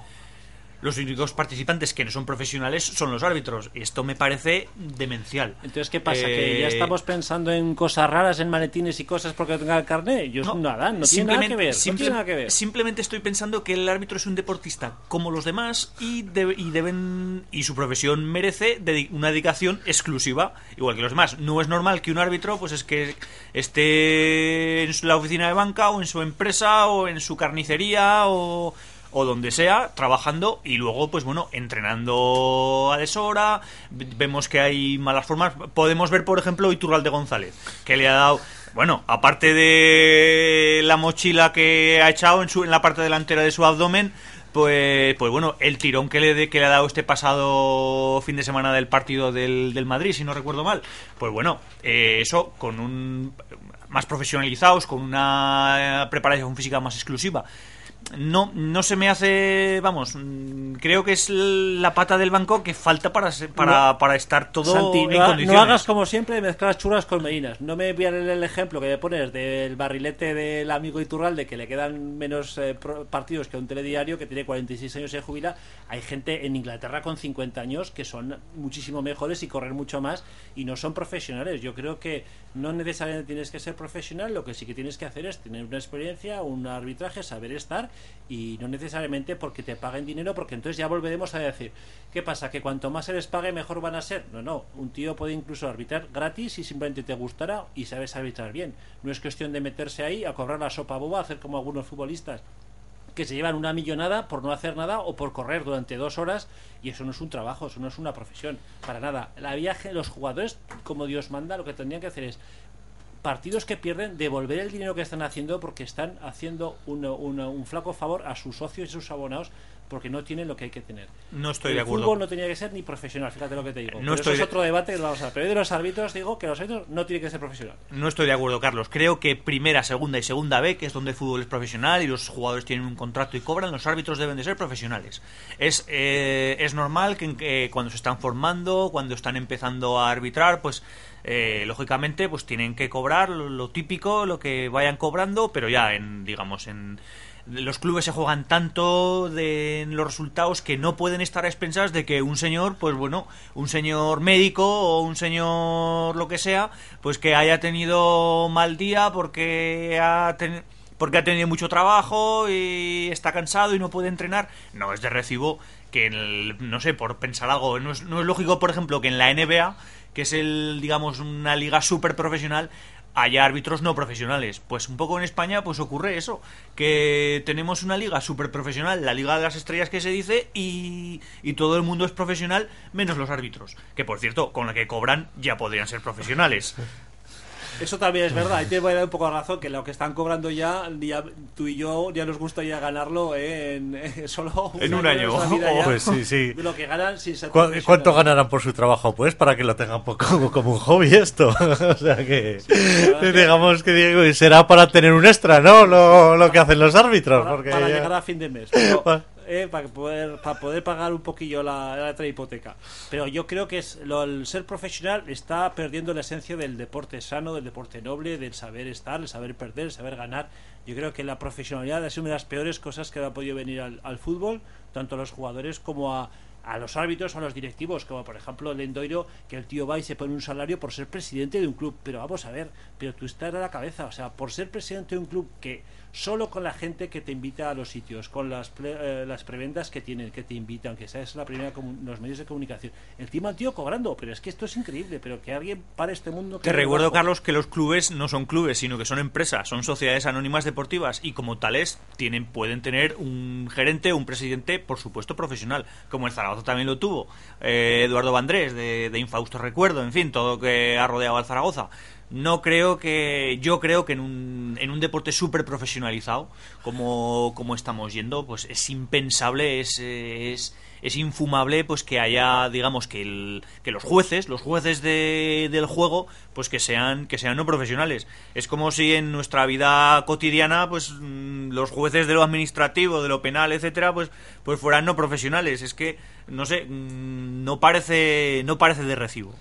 los 0.86 0.98
únicos 0.98 1.34
participantes 1.34 1.94
que 1.94 2.06
no 2.06 2.12
son 2.12 2.26
profesionales 2.26 2.84
son 2.84 3.12
los 3.12 3.24
árbitros. 3.24 3.72
Esto 3.74 4.04
me 4.04 4.16
parece 4.16 4.70
demencial. 4.76 5.56
Entonces, 5.64 5.90
¿qué 5.90 6.00
pasa? 6.00 6.26
¿Que 6.26 6.58
Eh, 6.58 6.62
ya 6.62 6.68
estamos 6.68 7.02
pensando 7.02 7.52
en 7.52 7.76
cosas 7.76 8.10
raras, 8.10 8.40
en 8.40 8.50
maletines 8.50 9.00
y 9.00 9.06
cosas 9.06 9.34
porque 9.34 9.58
tenga 9.58 9.78
el 9.78 9.86
carnet? 9.86 10.32
Yo 10.32 10.44
nada, 10.56 10.92
no 10.94 11.06
tiene 11.06 11.34
nada 11.34 11.48
que 11.48 11.56
ver. 11.56 11.74
no 11.76 11.96
tiene 11.96 12.10
nada 12.12 12.26
que 12.26 12.36
ver. 12.36 12.52
Simplemente 12.52 13.02
estoy 13.02 13.20
pensando 13.20 13.64
que 13.64 13.74
el 13.74 13.90
árbitro 13.90 14.18
es 14.18 14.26
un 14.26 14.36
deportista 14.36 14.94
como 15.08 15.32
los 15.32 15.44
demás 15.44 15.94
y, 16.00 16.20
y 16.58 16.72
deben 16.72 17.46
y 17.52 17.64
su 17.64 17.76
profesión 17.76 18.24
merece 18.26 18.80
una 19.12 19.30
dedicación 19.30 19.82
exclusiva, 19.86 20.54
igual 20.78 20.96
que 20.96 21.02
los 21.02 21.12
demás. 21.12 21.40
No 21.40 21.60
es 21.62 21.68
normal 21.68 22.02
que 22.02 22.12
un 22.12 22.20
árbitro, 22.20 22.58
pues 22.60 22.72
es 22.72 22.84
que 22.84 23.16
esté 23.54 24.84
en 24.84 24.94
su- 24.94 25.06
la 25.08 25.16
oficina 25.18 25.48
de 25.48 25.54
banca 25.54 25.90
o 25.90 26.02
en 26.02 26.08
su 26.08 26.22
empresa 26.22 26.88
o 26.88 27.08
en 27.08 27.20
su 27.20 27.36
carnicería 27.36 28.24
o 28.28 28.74
o 29.18 29.24
donde 29.24 29.50
sea, 29.52 29.92
trabajando 29.96 30.60
y 30.66 30.76
luego, 30.76 31.10
pues 31.10 31.24
bueno, 31.24 31.48
entrenando 31.54 32.92
a 32.94 32.98
deshora. 32.98 33.62
Vemos 33.90 34.50
que 34.50 34.60
hay 34.60 34.98
malas 34.98 35.26
formas. 35.26 35.54
Podemos 35.74 36.10
ver, 36.12 36.26
por 36.26 36.38
ejemplo, 36.38 36.70
Iturralde 36.74 37.10
González, 37.10 37.56
que 37.86 37.96
le 37.96 38.10
ha 38.10 38.14
dado, 38.14 38.42
bueno, 38.74 39.06
aparte 39.08 39.54
de 39.54 40.82
la 40.84 40.98
mochila 40.98 41.54
que 41.54 42.02
ha 42.04 42.10
echado 42.10 42.44
en, 42.44 42.50
su, 42.50 42.66
en 42.66 42.72
la 42.72 42.82
parte 42.82 43.02
delantera 43.02 43.42
de 43.42 43.52
su 43.52 43.64
abdomen, 43.64 44.12
pues, 44.52 45.16
pues 45.16 45.32
bueno, 45.32 45.56
el 45.60 45.78
tirón 45.78 46.10
que 46.10 46.20
le, 46.20 46.34
de- 46.34 46.50
que 46.50 46.60
le 46.60 46.66
ha 46.66 46.70
dado 46.70 46.86
este 46.86 47.04
pasado 47.04 48.22
fin 48.22 48.36
de 48.36 48.44
semana 48.44 48.74
del 48.74 48.88
partido 48.90 49.32
del, 49.32 49.74
del 49.74 49.86
Madrid, 49.86 50.12
si 50.12 50.26
no 50.26 50.34
recuerdo 50.34 50.66
mal, 50.66 50.82
pues 51.18 51.32
bueno, 51.32 51.60
eh, 51.84 52.20
eso 52.22 52.54
con 52.58 52.82
un 52.82 53.34
más 53.88 54.06
profesionalizados, 54.06 54.88
con 54.88 55.02
una 55.02 56.08
preparación 56.12 56.54
física 56.58 56.82
más 56.82 56.96
exclusiva. 56.96 57.46
No, 58.18 58.52
no 58.54 58.84
se 58.84 58.96
me 58.96 59.10
hace, 59.10 59.80
vamos, 59.82 60.16
mm, 60.16 60.74
creo 60.74 61.04
que 61.04 61.12
es 61.14 61.30
la 61.30 61.94
pata 61.94 62.18
del 62.18 62.30
banco 62.30 62.64
que 62.64 62.74
falta 62.74 63.12
para, 63.12 63.32
para, 63.56 63.94
No. 63.94 63.98
para 63.98 64.16
estar 64.16 64.52
todo 64.52 64.74
Santi, 64.74 65.00
en 65.00 65.10
no, 65.10 65.26
condiciones. 65.26 65.48
no 65.48 65.60
hagas 65.60 65.84
como 65.84 66.06
siempre 66.06 66.40
mezclar 66.40 66.78
churras 66.78 67.06
con 67.06 67.24
merinas. 67.24 67.60
No 67.62 67.76
me 67.76 67.92
voy 67.94 68.06
el 68.06 68.44
ejemplo 68.44 68.80
que 68.80 68.88
me 68.88 68.98
pones 69.00 69.34
del 69.34 69.76
barrilete 69.76 70.34
del 70.34 70.70
amigo 70.72 71.02
Iturralde 71.02 71.48
que 71.48 71.58
le 71.58 71.68
quedan 71.68 72.18
menos 72.18 72.58
eh, 72.58 72.78
partidos 73.10 73.48
que 73.48 73.58
a 73.58 73.60
un 73.60 73.68
telediario 73.68 74.18
que 74.18 74.28
tiene 74.28 74.46
46 74.46 74.96
años 74.98 75.12
y 75.12 75.18
se 75.18 75.22
jubila. 75.22 75.56
Hay 75.90 76.02
gente 76.02 76.46
en 76.46 76.56
Inglaterra 76.56 77.02
con 77.02 77.18
50 77.18 77.60
años 77.60 77.92
que 77.92 78.06
son 78.06 78.38
muchísimo 78.56 79.02
mejores 79.02 79.42
y 79.44 79.48
corren 79.48 79.74
mucho 79.74 80.00
más 80.00 80.24
y 80.56 80.64
no 80.64 80.76
son 80.76 80.94
profesionales. 80.94 81.62
Yo 81.62 81.74
creo 81.74 82.00
que 82.00 82.24
no 82.54 82.72
necesariamente 82.72 83.28
tienes 83.28 83.52
que 83.52 83.60
ser 83.60 83.76
profesional, 83.76 84.34
lo 84.34 84.46
que 84.46 84.54
sí 84.54 84.66
que 84.66 84.74
tienes 84.74 84.98
que 84.98 85.06
hacer 85.06 85.26
es 85.26 85.40
tener 85.40 85.66
una 85.66 85.78
experiencia, 85.78 86.42
un 86.44 86.68
arbitraje, 86.68 87.22
saber 87.24 87.52
estar 87.52 87.90
y 88.28 88.58
no 88.60 88.68
necesariamente 88.68 89.36
porque 89.36 89.64
te 89.64 89.76
paguen 89.76 90.06
dinero, 90.06 90.34
porque 90.34 90.56
entonces 90.56 90.78
ya 90.78 90.88
volveremos 90.88 91.36
a 91.36 91.40
decir, 91.40 91.72
¿qué 92.12 92.24
pasa? 92.24 92.50
¿Que 92.50 92.62
cuanto 92.62 92.90
más 92.90 93.06
se 93.06 93.14
les 93.14 93.28
pague 93.28 93.52
mejor 93.52 93.82
van 93.82 93.96
a 93.96 94.02
ser? 94.02 94.26
No, 94.34 94.42
no, 94.42 94.66
un 94.76 94.90
tío 94.90 95.16
puede 95.16 95.34
incluso 95.34 95.68
arbitrar 95.68 96.08
gratis 96.14 96.54
si 96.54 96.64
simplemente 96.64 97.04
te 97.04 97.14
gustará 97.14 97.66
y 97.76 97.86
sabes 97.86 98.16
arbitrar 98.16 98.52
bien. 98.52 98.74
No 99.04 99.12
es 99.12 99.20
cuestión 99.20 99.52
de 99.52 99.62
meterse 99.62 100.04
ahí 100.04 100.26
a 100.26 100.34
cobrar 100.34 100.60
la 100.60 100.70
sopa 100.70 100.98
boba, 100.98 101.20
hacer 101.20 101.40
como 101.40 101.58
algunos 101.58 101.86
futbolistas 101.86 102.42
que 103.16 103.26
se 103.26 103.34
llevan 103.34 103.56
una 103.56 103.74
millonada 103.74 104.28
por 104.28 104.44
no 104.44 104.52
hacer 104.52 104.76
nada 104.76 105.00
o 105.00 105.16
por 105.16 105.32
correr 105.32 105.64
durante 105.64 105.96
dos 105.96 106.18
horas 106.18 106.48
y 106.84 106.90
eso 106.90 107.06
no 107.06 107.12
es 107.12 107.22
un 107.22 107.30
trabajo, 107.30 107.68
eso 107.68 107.80
no 107.80 107.88
es 107.88 107.98
una 107.98 108.14
profesión, 108.14 108.60
para 108.86 109.00
nada. 109.00 109.32
La 109.38 109.56
viaje, 109.56 109.94
los 109.94 110.10
jugadores, 110.10 110.60
como 110.84 111.08
Dios 111.08 111.32
manda, 111.32 111.58
lo 111.58 111.64
que 111.64 111.74
tendrían 111.74 112.02
que 112.02 112.08
hacer 112.08 112.26
es 112.26 112.40
partidos 113.26 113.66
que 113.66 113.76
pierden, 113.76 114.20
devolver 114.20 114.60
el 114.60 114.72
dinero 114.72 114.94
que 114.94 115.02
están 115.02 115.24
haciendo 115.24 115.60
porque 115.60 115.82
están 115.82 116.20
haciendo 116.22 116.78
un, 116.86 117.66
flaco 117.66 117.92
favor 117.92 118.22
a 118.28 118.36
sus 118.36 118.58
socios 118.58 118.90
y 118.90 118.92
sus 118.92 119.10
abonados 119.10 119.52
porque 119.90 120.12
no 120.12 120.24
tienen 120.24 120.48
lo 120.48 120.56
que 120.56 120.66
hay 120.66 120.70
que 120.70 120.82
tener. 120.82 121.08
No 121.32 121.50
estoy 121.50 121.72
el 121.72 121.78
de 121.78 121.82
acuerdo. 121.82 122.06
fútbol 122.06 122.20
no 122.20 122.28
tenía 122.28 122.46
que 122.46 122.56
ser 122.56 122.72
ni 122.72 122.84
profesional, 122.84 123.32
fíjate 123.32 123.56
lo 123.56 123.64
que 123.64 123.74
te 123.74 123.80
digo. 123.80 123.94
No 123.94 124.00
Pero 124.00 124.14
estoy 124.16 124.34
eso 124.34 124.44
es 124.44 124.48
otro 124.48 124.62
debate 124.62 124.92
que 124.92 125.00
lo 125.00 125.06
vamos 125.06 125.24
a 125.24 125.34
Pero 125.34 125.48
de 125.48 125.56
los 125.56 125.72
árbitros 125.72 126.14
digo 126.14 126.38
que 126.38 126.46
los 126.46 126.60
árbitros 126.60 126.88
no 126.88 127.08
tienen 127.08 127.24
que 127.24 127.32
ser 127.32 127.40
profesional. 127.40 127.76
No 127.90 128.08
estoy 128.08 128.28
de 128.28 128.32
acuerdo, 128.32 128.60
Carlos. 128.60 128.90
Creo 128.90 129.20
que 129.20 129.36
primera, 129.36 129.82
segunda 129.82 130.20
y 130.20 130.24
segunda 130.24 130.62
B, 130.62 130.78
que 130.78 130.86
es 130.86 130.94
donde 130.94 131.12
el 131.12 131.18
fútbol 131.18 131.42
es 131.42 131.48
profesional 131.48 132.04
y 132.04 132.08
los 132.08 132.30
jugadores 132.30 132.64
tienen 132.64 132.86
un 132.86 132.96
contrato 132.96 133.38
y 133.38 133.42
cobran, 133.42 133.72
los 133.72 133.88
árbitros 133.88 134.20
deben 134.20 134.38
de 134.38 134.44
ser 134.44 134.56
profesionales. 134.56 135.24
Es, 135.58 135.84
eh, 135.88 136.58
es 136.60 136.76
normal 136.76 137.18
que, 137.18 137.36
que 137.36 137.70
cuando 137.72 137.90
se 137.90 137.96
están 137.96 138.20
formando, 138.20 138.90
cuando 138.92 139.16
están 139.16 139.36
empezando 139.36 140.00
a 140.00 140.12
arbitrar, 140.12 140.62
pues 140.62 140.84
eh, 141.26 141.64
lógicamente 141.68 142.30
pues 142.30 142.46
tienen 142.46 142.76
que 142.76 142.90
cobrar 142.90 143.30
lo, 143.30 143.70
típico, 143.72 144.26
lo 144.26 144.40
que 144.40 144.70
vayan 144.70 144.96
cobrando, 144.98 145.52
pero 145.52 145.68
ya 145.68 145.94
en, 145.94 146.24
digamos, 146.24 146.68
en 146.68 147.00
los 147.48 147.78
clubes 147.78 148.06
se 148.06 148.12
juegan 148.12 148.46
tanto 148.48 149.30
de 149.30 149.82
en 149.82 149.96
los 149.96 150.08
resultados 150.08 150.62
que 150.64 150.78
no 150.78 150.96
pueden 150.98 151.22
estar 151.22 151.46
a 151.46 151.48
expensas 151.48 151.94
de 151.94 152.04
que 152.06 152.22
un 152.24 152.38
señor, 152.38 152.78
pues 152.80 152.96
bueno, 152.96 153.28
un 153.54 153.68
señor 153.68 154.20
médico 154.20 154.66
o 154.66 155.02
un 155.02 155.16
señor 155.16 156.16
lo 156.16 156.28
que 156.28 156.38
sea, 156.40 156.72
pues 157.02 157.18
que 157.20 157.36
haya 157.36 157.60
tenido 157.60 158.50
mal 158.50 158.78
día 158.78 159.12
porque 159.12 160.00
ha 160.02 160.36
tenido 160.38 160.64
porque 160.98 161.18
ha 161.18 161.26
tenido 161.26 161.46
mucho 161.46 161.68
trabajo 161.68 162.48
y 162.50 163.10
está 163.12 163.34
cansado 163.34 163.76
y 163.76 163.80
no 163.80 163.90
puede 163.90 164.08
entrenar, 164.08 164.48
no 164.74 164.94
es 164.94 165.02
de 165.02 165.10
recibo 165.10 165.60
que, 165.92 166.06
en 166.06 166.14
el- 166.14 166.56
no 166.70 166.80
sé, 166.80 166.94
por 166.94 167.18
pensar 167.18 167.50
algo, 167.50 167.82
no 167.82 167.92
es, 167.92 168.04
no 168.04 168.22
es 168.22 168.26
lógico, 168.26 168.60
por 168.60 168.70
ejemplo, 168.70 169.02
que 169.02 169.10
en 169.10 169.18
la 169.18 169.30
NBA, 169.30 169.76
que 170.16 170.24
es 170.24 170.34
el, 170.34 170.80
digamos, 170.82 171.20
una 171.20 171.56
liga 171.56 171.82
súper 171.82 172.16
profesional, 172.16 172.72
haya 173.16 173.46
árbitros 173.46 173.82
no 173.82 173.96
profesionales. 173.96 174.60
Pues 174.60 174.90
un 174.90 174.98
poco 174.98 175.18
en 175.18 175.24
España 175.24 175.64
pues 175.64 175.80
ocurre 175.80 176.18
eso, 176.18 176.42
que 176.76 177.44
tenemos 177.46 177.84
una 177.84 177.98
liga 177.98 178.22
súper 178.22 178.50
profesional, 178.50 179.06
la 179.06 179.14
liga 179.14 179.38
de 179.38 179.44
las 179.44 179.56
estrellas 179.56 179.90
que 179.90 180.02
se 180.02 180.10
dice, 180.10 180.50
y, 180.54 181.22
y 181.44 181.54
todo 181.54 181.78
el 181.78 181.84
mundo 181.84 182.06
es 182.06 182.12
profesional 182.12 182.70
menos 182.94 183.18
los 183.18 183.30
árbitros, 183.30 183.78
que 183.96 184.06
por 184.06 184.20
cierto, 184.20 184.52
con 184.52 184.68
la 184.68 184.74
que 184.74 184.88
cobran 184.88 185.30
ya 185.40 185.58
podrían 185.58 185.88
ser 185.88 186.02
profesionales. 186.02 186.76
Eso 187.80 187.98
también 188.00 188.26
es 188.26 188.34
verdad, 188.34 188.58
ahí 188.58 188.66
te 188.66 188.80
voy 188.80 188.92
a 188.94 188.96
dar 188.96 189.04
un 189.06 189.10
poco 189.10 189.26
de 189.26 189.32
razón, 189.32 189.60
que 189.60 189.70
lo 189.70 189.84
que 189.84 189.92
están 189.92 190.14
cobrando 190.14 190.50
ya, 190.50 190.90
ya 191.00 191.24
tú 191.56 191.68
y 191.68 191.76
yo 191.76 192.10
ya 192.12 192.26
nos 192.26 192.38
gustaría 192.38 192.80
ganarlo 192.80 193.36
en, 193.36 193.96
eh, 193.96 194.28
solo 194.28 194.72
En 194.80 194.94
un 194.94 195.06
año. 195.06 195.32
Pues 195.84 196.04
sí, 196.04 196.24
sí. 196.26 196.54
De 196.54 196.64
lo 196.64 196.74
que 196.76 196.86
ganan 196.88 197.20
sin 197.20 197.36
ser 197.36 197.50
¿Cu- 197.50 197.54
profesionales. 197.60 197.86
¿Cuánto 197.86 198.14
ganarán 198.14 198.50
por 198.50 198.62
su 198.62 198.72
trabajo? 198.74 199.14
Pues 199.16 199.36
para 199.36 199.56
que 199.56 199.64
lo 199.64 199.76
tengan 199.76 200.04
poco 200.04 200.52
como 200.52 200.74
un 200.74 200.80
hobby 200.80 201.14
esto. 201.16 201.50
o 201.60 201.96
sea 201.96 202.16
que, 202.18 202.60
digamos 203.34 203.84
que 203.84 203.92
digo, 203.94 204.34
será 204.34 204.68
para 204.68 204.88
tener 204.88 205.14
un 205.14 205.26
extra, 205.26 205.60
¿no? 205.60 205.86
Lo, 205.86 206.38
lo 206.38 206.52
que 206.52 206.60
hacen 206.60 206.80
los 206.80 206.96
árbitros. 206.96 207.44
para, 207.44 207.56
porque 207.56 207.70
para 207.72 207.90
ya- 207.90 207.96
llegar 207.96 208.14
a 208.14 208.22
fin 208.22 208.40
de 208.40 208.50
mes. 208.50 208.70
Pero, 208.74 209.04
eh, 209.48 209.68
para, 209.70 209.88
poder, 209.88 210.42
para 210.42 210.60
poder 210.60 210.84
pagar 210.84 211.14
un 211.14 211.22
poquillo 211.22 211.64
la, 211.64 212.10
otra 212.12 212.28
hipoteca. 212.28 212.76
Pero 213.10 213.28
yo 213.28 213.48
creo 213.48 213.68
que 213.68 213.78
es 213.78 214.00
lo, 214.04 214.24
el 214.24 214.46
ser 214.46 214.66
profesional 214.66 215.24
está 215.28 215.74
perdiendo 215.76 216.14
la 216.14 216.22
esencia 216.22 216.58
del 216.58 216.78
deporte 216.78 217.22
sano, 217.22 217.54
del 217.54 217.64
deporte 217.64 218.02
noble, 218.02 218.38
del 218.38 218.54
saber 218.54 218.88
estar, 218.88 219.22
el 219.22 219.28
saber 219.28 219.56
perder, 219.56 219.86
el 219.86 219.92
saber 219.92 220.16
ganar. 220.16 220.50
Yo 220.86 220.96
creo 220.96 221.14
que 221.14 221.24
la 221.24 221.40
profesionalidad 221.40 222.08
sido 222.10 222.24
una 222.24 222.30
de 222.32 222.36
las 222.36 222.46
peores 222.46 222.80
cosas 222.80 223.12
que 223.12 223.20
ha 223.20 223.34
podido 223.34 223.56
venir 223.56 223.82
al, 223.82 224.18
fútbol, 224.18 224.62
tanto 224.94 225.16
a 225.16 225.18
los 225.18 225.32
jugadores 225.32 225.80
como 225.80 226.16
a, 226.16 226.30
a 226.64 226.78
los 226.78 226.96
árbitros 226.96 227.36
o 227.36 227.40
a 227.40 227.42
los 227.42 227.54
directivos, 227.54 228.06
como 228.06 228.24
por 228.24 228.36
ejemplo 228.36 228.72
el 228.72 228.82
Endoiro, 228.82 229.28
que 229.48 229.58
el 229.58 229.66
tío 229.66 229.88
va 229.88 230.00
y 230.00 230.04
se 230.04 230.16
pone 230.16 230.34
un 230.34 230.42
salario 230.42 230.80
por 230.80 230.92
ser 230.92 231.08
presidente 231.08 231.60
de 231.60 231.68
un 231.68 231.74
club. 231.74 231.96
Pero 232.04 232.20
vamos 232.20 232.46
a 232.46 232.52
ver, 232.52 232.70
pero 232.98 233.14
tú 233.14 233.26
estás 233.26 233.54
a 233.54 233.60
la 233.60 233.72
cabeza, 233.72 234.06
o 234.06 234.12
sea, 234.12 234.32
por 234.32 234.52
ser 234.52 234.70
presidente 234.70 235.16
de 235.16 235.20
un 235.20 235.26
club 235.26 235.50
que 235.60 235.84
solo 236.16 236.50
con 236.50 236.64
la 236.64 236.72
gente 236.72 237.10
que 237.10 237.20
te 237.20 237.34
invita 237.34 237.70
a 237.70 237.74
los 237.74 237.90
sitios, 237.90 238.30
con 238.30 238.50
las, 238.50 238.74
ple- 238.74 238.96
eh, 238.98 239.26
las 239.28 239.44
preventas 239.44 239.92
que 239.92 240.00
tienen, 240.00 240.32
que 240.32 240.44
te 240.44 240.54
invitan, 240.54 240.96
que 240.96 241.04
esa 241.06 241.20
es 241.20 241.36
la 241.36 241.44
primera 241.44 241.74
los 242.06 242.22
medios 242.22 242.38
de 242.38 242.46
comunicación. 242.46 242.94
Encima 243.20 243.50
el 243.50 243.58
tío 243.58 243.74
cobrando, 243.74 244.16
pero 244.16 244.32
es 244.32 244.40
que 244.40 244.50
esto 244.50 244.64
es 244.64 244.78
increíble, 244.78 245.20
pero 245.20 245.42
que 245.42 245.54
alguien 245.54 245.84
para 245.98 246.14
este 246.14 246.32
mundo... 246.32 246.60
que 246.60 246.70
Te 246.70 246.74
recuerdo, 246.76 247.08
bajo- 247.08 247.14
Carlos, 247.16 247.42
que 247.42 247.52
los 247.52 247.68
clubes 247.68 248.12
no 248.12 248.30
son 248.30 248.46
clubes, 248.46 248.78
sino 248.78 248.98
que 248.98 249.04
son 249.04 249.20
empresas, 249.20 249.68
son 249.68 249.84
sociedades 249.84 250.26
anónimas 250.26 250.64
deportivas 250.64 251.20
y 251.22 251.34
como 251.34 251.58
tales 251.58 252.00
tienen, 252.16 252.46
pueden 252.46 252.82
tener 252.82 253.16
un 253.18 253.68
gerente, 253.70 254.14
un 254.14 254.26
presidente, 254.26 254.80
por 254.80 254.98
supuesto, 255.00 255.36
profesional, 255.36 255.86
como 256.10 256.28
el 256.28 256.34
Zaragoza 256.34 256.64
también 256.64 256.88
lo 256.88 256.98
tuvo, 256.98 257.28
eh, 257.60 258.04
Eduardo 258.06 258.32
Vandrés, 258.32 258.74
de, 258.74 259.10
de 259.10 259.20
Infausto 259.20 259.58
Recuerdo, 259.58 260.02
en 260.02 260.14
fin, 260.14 260.32
todo 260.32 260.56
lo 260.56 260.62
que 260.62 260.98
ha 260.98 261.08
rodeado 261.08 261.36
al 261.36 261.44
Zaragoza. 261.46 261.90
No 262.30 262.62
creo 262.62 262.98
que. 262.98 263.60
Yo 263.62 263.80
creo 263.80 264.06
que 264.06 264.14
en 264.14 264.20
un, 264.20 264.78
en 264.82 264.90
un 264.90 265.00
deporte 265.00 265.32
súper 265.32 265.64
profesionalizado, 265.64 266.50
como, 266.82 267.54
como 267.56 267.76
estamos 267.76 268.14
yendo, 268.14 268.46
pues 268.46 268.66
es 268.66 268.90
impensable, 268.90 269.80
es, 269.80 270.00
es, 270.00 270.76
es 271.06 271.16
infumable 271.18 271.84
pues 271.84 272.04
que 272.04 272.20
haya, 272.20 272.68
digamos, 272.70 273.08
que, 273.08 273.22
el, 273.22 273.64
que 273.84 273.92
los 273.92 274.04
jueces, 274.04 274.50
los 274.50 274.62
jueces 274.62 275.04
de, 275.04 275.70
del 275.72 275.86
juego, 275.86 276.26
pues 276.54 276.68
que 276.68 276.80
sean, 276.80 277.28
que 277.28 277.38
sean 277.38 277.58
no 277.58 277.66
profesionales. 277.68 278.26
Es 278.56 278.68
como 278.68 278.90
si 278.90 279.14
en 279.14 279.32
nuestra 279.32 279.68
vida 279.68 280.24
cotidiana, 280.26 280.90
pues 280.90 281.12
mm, 281.12 281.70
los 281.74 281.92
jueces 281.92 282.26
de 282.26 282.34
lo 282.34 282.42
administrativo, 282.42 283.22
de 283.22 283.30
lo 283.30 283.44
penal, 283.44 283.72
etcétera, 283.72 284.16
pues, 284.16 284.32
pues 284.64 284.80
fueran 284.80 285.06
no 285.06 285.16
profesionales. 285.16 285.84
Es 285.84 285.94
que, 285.94 286.18
no 286.48 286.66
sé, 286.66 286.86
mm, 286.86 287.64
no 287.64 287.80
parece, 287.80 288.64
no 288.66 288.80
parece 288.80 289.04
de 289.04 289.16
recibo. 289.16 289.54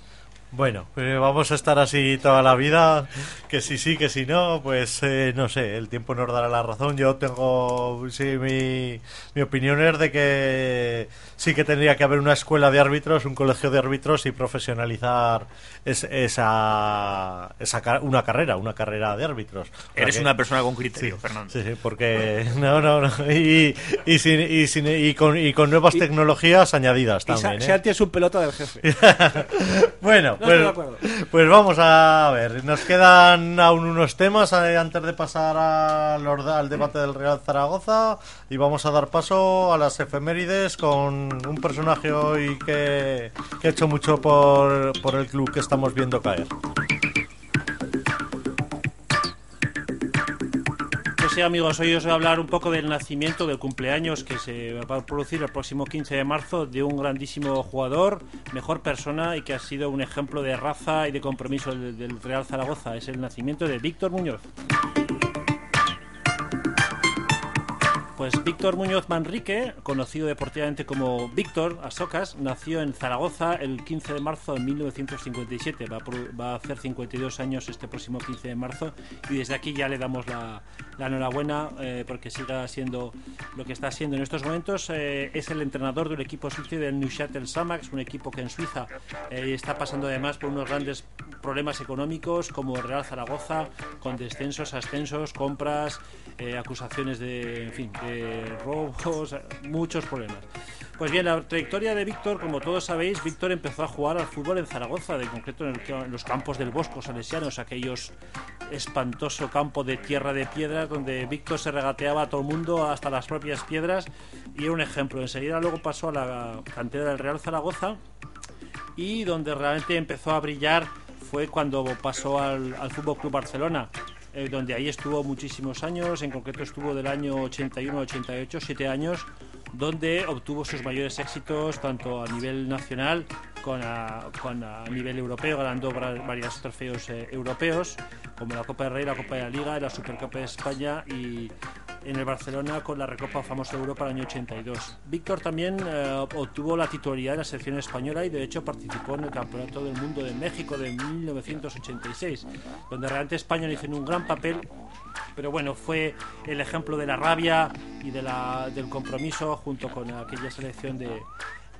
Bueno, 0.57 0.87
pues 0.95 1.19
vamos 1.19 1.51
a 1.51 1.57
estar 1.57 1.79
así 1.81 2.17
toda 2.23 2.41
la 2.41 2.55
vida, 2.55 3.09
que 3.49 3.61
si 3.61 3.77
sí, 3.77 3.97
que 3.97 4.09
si 4.09 4.25
no, 4.25 4.61
pues 4.63 5.01
eh, 5.03 5.33
no 5.35 5.49
sé, 5.49 5.77
el 5.77 5.89
tiempo 5.89 6.15
nos 6.15 6.33
dará 6.33 6.49
la 6.49 6.63
razón. 6.63 6.97
Yo 6.97 7.17
tengo, 7.17 8.07
sí, 8.11 8.37
mi, 8.39 9.01
mi 9.35 9.43
opinión 9.43 9.83
es 9.83 9.99
de 9.99 10.13
que 10.13 11.09
sí 11.35 11.57
que 11.57 11.65
tendría 11.65 11.97
que 11.97 12.05
haber 12.05 12.21
una 12.21 12.33
escuela 12.35 12.71
de 12.71 12.79
árbitros, 12.79 13.25
un 13.25 13.35
colegio 13.35 13.71
de 13.73 13.81
árbitros 13.81 14.27
y 14.27 14.31
profesionalizar 14.31 15.47
es- 15.85 16.05
esa, 16.05 17.55
esa 17.59 17.99
una 18.03 18.23
carrera, 18.23 18.57
una 18.57 18.75
carrera 18.75 19.17
de 19.17 19.25
árbitros. 19.25 19.69
Eres 19.97 20.15
que- 20.17 20.23
una 20.23 20.37
persona 20.37 20.63
con 20.63 20.77
criterio, 20.77 21.17
Sí, 21.17 21.21
Fernando. 21.21 21.53
Sí, 21.53 21.63
sí, 21.65 21.75
porque 21.83 22.47
no, 22.57 22.81
no, 22.81 23.01
no. 23.01 23.11
Y, 23.33 23.75
y, 24.07 24.19
sin- 24.21 24.41
y, 24.41 24.69
sin- 24.69 24.87
y 24.87 25.15
con, 25.15 25.37
y 25.37 25.53
con 25.53 25.69
nuevas 25.71 25.95
tecnologías 25.95 26.75
añadidas 26.75 27.25
Y 27.25 27.33
Sa- 27.33 27.43
también. 27.43 27.63
¿eh? 27.63 27.67
Santi 27.67 27.89
es 27.89 28.01
un 28.01 28.11
pelota 28.11 28.41
del 28.41 28.53
jefe. 28.53 28.81
bueno, 30.01 30.39
De 30.45 30.57
pues, 30.57 30.67
acuerdo. 30.69 30.97
pues 31.31 31.49
vamos 31.49 31.77
a 31.79 32.31
ver. 32.35 32.65
Nos 32.65 32.81
quedan 32.81 33.59
aún 33.61 33.85
unos 33.87 34.17
temas 34.17 34.53
eh, 34.53 34.77
antes 34.77 35.03
de 35.03 35.13
pasar 35.13 35.57
al 35.57 36.69
debate 36.69 36.99
del 36.99 37.15
Real 37.15 37.41
Zaragoza 37.45 38.19
y 38.51 38.57
vamos 38.57 38.85
a 38.87 38.91
dar 38.91 39.09
paso 39.09 39.73
a 39.73 39.79
las 39.79 39.99
efemérides 40.01 40.77
con 40.77 41.47
un 41.47 41.57
personaje 41.61 42.13
hoy 42.13 42.59
que, 42.65 43.33
que 43.61 43.69
ha 43.69 43.71
hecho 43.71 43.89
mucho 43.89 44.21
por, 44.21 44.93
por 45.01 45.15
el 45.15 45.27
club 45.27 45.51
que 45.53 45.61
estamos 45.61 45.95
viendo 45.95 46.21
caer. 46.21 46.47
Sí, 51.35 51.41
amigos, 51.41 51.81
hoy 51.81 51.93
os 51.95 52.05
voy 52.05 52.13
a 52.13 52.15
hablar 52.15 52.39
un 52.39 52.47
poco 52.47 52.71
del 52.71 52.89
nacimiento, 52.89 53.49
del 53.49 53.59
cumpleaños 53.59 54.23
que 54.23 54.39
se 54.39 54.73
va 54.75 54.99
a 54.99 55.05
producir 55.05 55.43
el 55.43 55.49
próximo 55.49 55.85
15 55.85 56.15
de 56.15 56.23
marzo 56.23 56.65
de 56.65 56.85
un 56.85 56.97
grandísimo 56.97 57.61
jugador, 57.65 58.23
mejor 58.53 58.83
persona 58.83 59.37
y 59.37 59.43
que 59.43 59.53
ha 59.53 59.59
sido 59.59 59.91
un 59.91 60.01
ejemplo 60.01 60.43
de 60.43 60.57
raza 60.57 61.09
y 61.09 61.13
de 61.13 61.21
compromiso 61.21 61.75
del, 61.75 62.21
Real 62.23 62.45
Zaragoza. 62.45 62.97
Es 62.97 63.09
el 63.09 63.21
nacimiento 63.21 63.67
de 63.67 63.79
Víctor 63.79 64.13
Muñoz. 64.13 64.43
Pues 68.25 68.43
Víctor 68.43 68.77
Muñoz 68.77 69.11
Manrique, 69.11 69.75
conocido 69.83 70.27
deportivamente 70.27 70.87
como 70.87 71.29
Víctor 71.29 71.79
Asocas, 71.83 72.37
nació 72.37 72.81
en 72.81 72.95
Zaragoza 72.95 73.53
el 73.55 73.85
15 73.85 74.15
de 74.15 74.21
marzo 74.23 74.55
de 74.55 74.61
1957. 74.61 75.85
Va 75.89 75.99
a, 75.99 76.01
pro- 76.01 76.35
va 76.35 76.53
a 76.53 76.55
hacer 76.55 76.79
52 76.79 77.39
años 77.41 77.69
este 77.69 77.87
próximo 77.87 78.17
15 78.19 78.49
de 78.49 78.55
marzo 78.55 78.95
y 79.29 79.37
desde 79.37 79.55
aquí 79.55 79.75
ya 79.75 79.91
le 79.91 79.99
damos 79.99 80.27
la, 80.27 80.63
enhorabuena 80.99 81.69
eh, 81.81 82.05
porque 82.07 82.31
siga 82.31 82.67
siendo 82.67 83.13
lo 83.59 83.65
que 83.67 83.75
está 83.75 83.91
siendo 83.91 84.17
en 84.17 84.23
estos 84.23 84.43
momentos. 84.43 84.89
Eh, 84.89 85.31
es 85.35 85.51
el 85.51 85.61
entrenador 85.61 86.09
del 86.09 86.23
equipo 86.23 86.49
suizo 86.49 86.77
del 86.77 86.99
Neuchâtel 86.99 87.47
Xamax, 87.47 87.93
un 87.93 88.01
equipo 88.01 88.31
que 88.31 88.41
en 88.41 88.49
Suiza 88.49 88.87
eh, 89.31 89.53
está 89.53 89.77
pasando 89.77 90.07
además 90.07 90.39
por 90.39 90.49
unos 90.49 90.67
grandes 90.67 91.05
problemas 91.45 91.79
económicos 91.83 92.49
como 92.49 92.75
el 92.77 92.83
Real 92.83 93.05
Zaragoza, 93.05 93.69
con 94.01 94.17
descensos, 94.17 94.73
ascensos, 94.73 95.35
compras, 95.35 96.01
eh, 96.39 96.57
acusaciones 96.57 97.19
de, 97.19 97.65
en 97.67 97.73
fin, 97.73 97.93
de 98.03 98.57
robos, 98.65 99.37
muchos 99.63 100.07
problemas. 100.07 100.39
Pues 100.97 101.11
bien, 101.11 101.27
la 101.27 101.43
trayectoria 101.43 101.95
de 101.95 102.05
Víctor, 102.05 102.41
como 102.41 102.61
todos 102.61 102.85
sabéis, 102.85 103.23
Víctor 103.23 103.53
empezó 103.53 103.83
a 103.83 103.89
jugar 103.89 104.17
al 104.17 104.27
fútbol 104.27 104.59
en 104.59 104.67
Zaragoza, 104.67 105.19
de 105.19 105.27
concreto 105.27 105.69
en, 105.69 105.75
el 105.75 106.05
en 106.05 106.11
los 106.11 106.25
campos 106.25 106.57
del 106.57 106.71
Bosco 106.71 107.03
Salesianos, 107.03 107.59
aquellos 107.59 108.13
espantoso 108.71 109.51
campo 109.51 109.85
de 109.85 109.99
tierra 109.99 110.33
de 110.33 110.47
piedras 110.47 110.89
donde 110.89 111.27
Víctor 111.27 111.59
se 111.59 111.71
regateaba 111.71 112.23
a 112.23 112.29
todo 112.31 112.41
el 112.41 112.47
mundo 112.47 112.89
hasta 112.89 113.11
las 113.11 113.27
propias 113.27 113.63
piedras 113.65 114.07
y 114.57 114.65
era 114.65 114.73
un 114.73 114.81
ejemplo. 114.81 115.21
Enseguida 115.21 115.61
luego 115.61 115.83
pasó 115.83 116.09
a 116.09 116.13
la 116.13 116.61
cantera 116.75 117.05
del 117.05 117.19
Real 117.19 117.39
Zaragoza 117.39 117.97
y 118.97 119.25
donde 119.25 119.55
realmente 119.55 119.97
empezó 119.97 120.31
a 120.33 120.41
brillar 120.41 120.87
fue 121.25 121.49
cuando 121.49 121.85
pasó 122.01 122.39
al, 122.39 122.75
al 122.75 122.91
Fútbol 122.91 123.17
Club 123.17 123.33
Barcelona, 123.33 123.89
eh, 124.33 124.49
donde 124.49 124.75
ahí 124.75 124.89
estuvo 124.89 125.25
muchísimos 125.25 125.83
años, 125.83 126.23
en 126.23 126.31
concreto 126.31 126.63
estuvo 126.63 126.95
del 126.95 127.07
año 127.07 127.37
81-88, 127.45 128.61
siete 128.61 128.87
años, 128.87 129.27
donde 129.73 130.25
obtuvo 130.27 130.65
sus 130.65 130.85
mayores 130.85 131.19
éxitos 131.19 131.81
tanto 131.81 132.23
a 132.23 132.27
nivel 132.27 132.69
nacional 132.69 133.27
con 133.63 133.81
a, 133.83 134.31
con 134.41 134.63
a 134.63 134.85
nivel 134.85 135.19
europeo, 135.19 135.59
ganando 135.59 135.91
varios 135.93 136.61
trofeos 136.61 137.09
eh, 137.11 137.29
europeos, 137.33 137.97
como 138.39 138.55
la 138.55 138.65
Copa 138.65 138.85
del 138.85 138.93
Rey, 138.93 139.05
la 139.05 139.17
Copa 139.17 139.37
de 139.37 139.43
la 139.43 139.51
Liga, 139.51 139.81
la 139.81 139.91
Supercopa 139.91 140.39
de 140.39 140.45
España 140.45 141.05
y 141.07 141.51
en 142.05 142.17
el 142.17 142.25
Barcelona 142.25 142.83
con 142.83 142.99
la 142.99 143.07
Recopa 143.07 143.43
Famosa 143.43 143.73
de 143.73 143.83
Europa 143.83 144.05
el 144.05 144.17
año 144.17 144.25
82. 144.25 144.99
Víctor 145.07 145.41
también 145.41 145.77
eh, 145.87 146.27
obtuvo 146.35 146.77
la 146.77 146.87
titularidad 146.87 147.33
de 147.33 147.39
la 147.39 147.45
selección 147.45 147.79
española 147.79 148.25
y 148.25 148.31
de 148.31 148.43
hecho 148.43 148.65
participó 148.65 149.15
en 149.15 149.25
el 149.25 149.31
Campeonato 149.31 149.85
del 149.85 149.97
Mundo 149.97 150.23
de 150.23 150.33
México 150.35 150.77
de 150.77 150.93
1986, 150.93 152.47
donde 152.91 153.09
realmente 153.09 153.37
España 153.37 153.71
hizo 153.71 153.87
un 153.87 154.05
gran 154.05 154.27
papel, 154.27 154.61
pero 155.35 155.51
bueno, 155.51 155.75
fue 155.75 156.15
el 156.47 156.61
ejemplo 156.61 156.97
de 156.97 157.07
la 157.07 157.17
rabia 157.17 157.73
y 158.03 158.11
del 158.11 158.89
compromiso 158.89 159.57
junto 159.57 159.89
con 159.89 160.11
aquella 160.13 160.51
selección 160.51 160.99
de, 160.99 161.23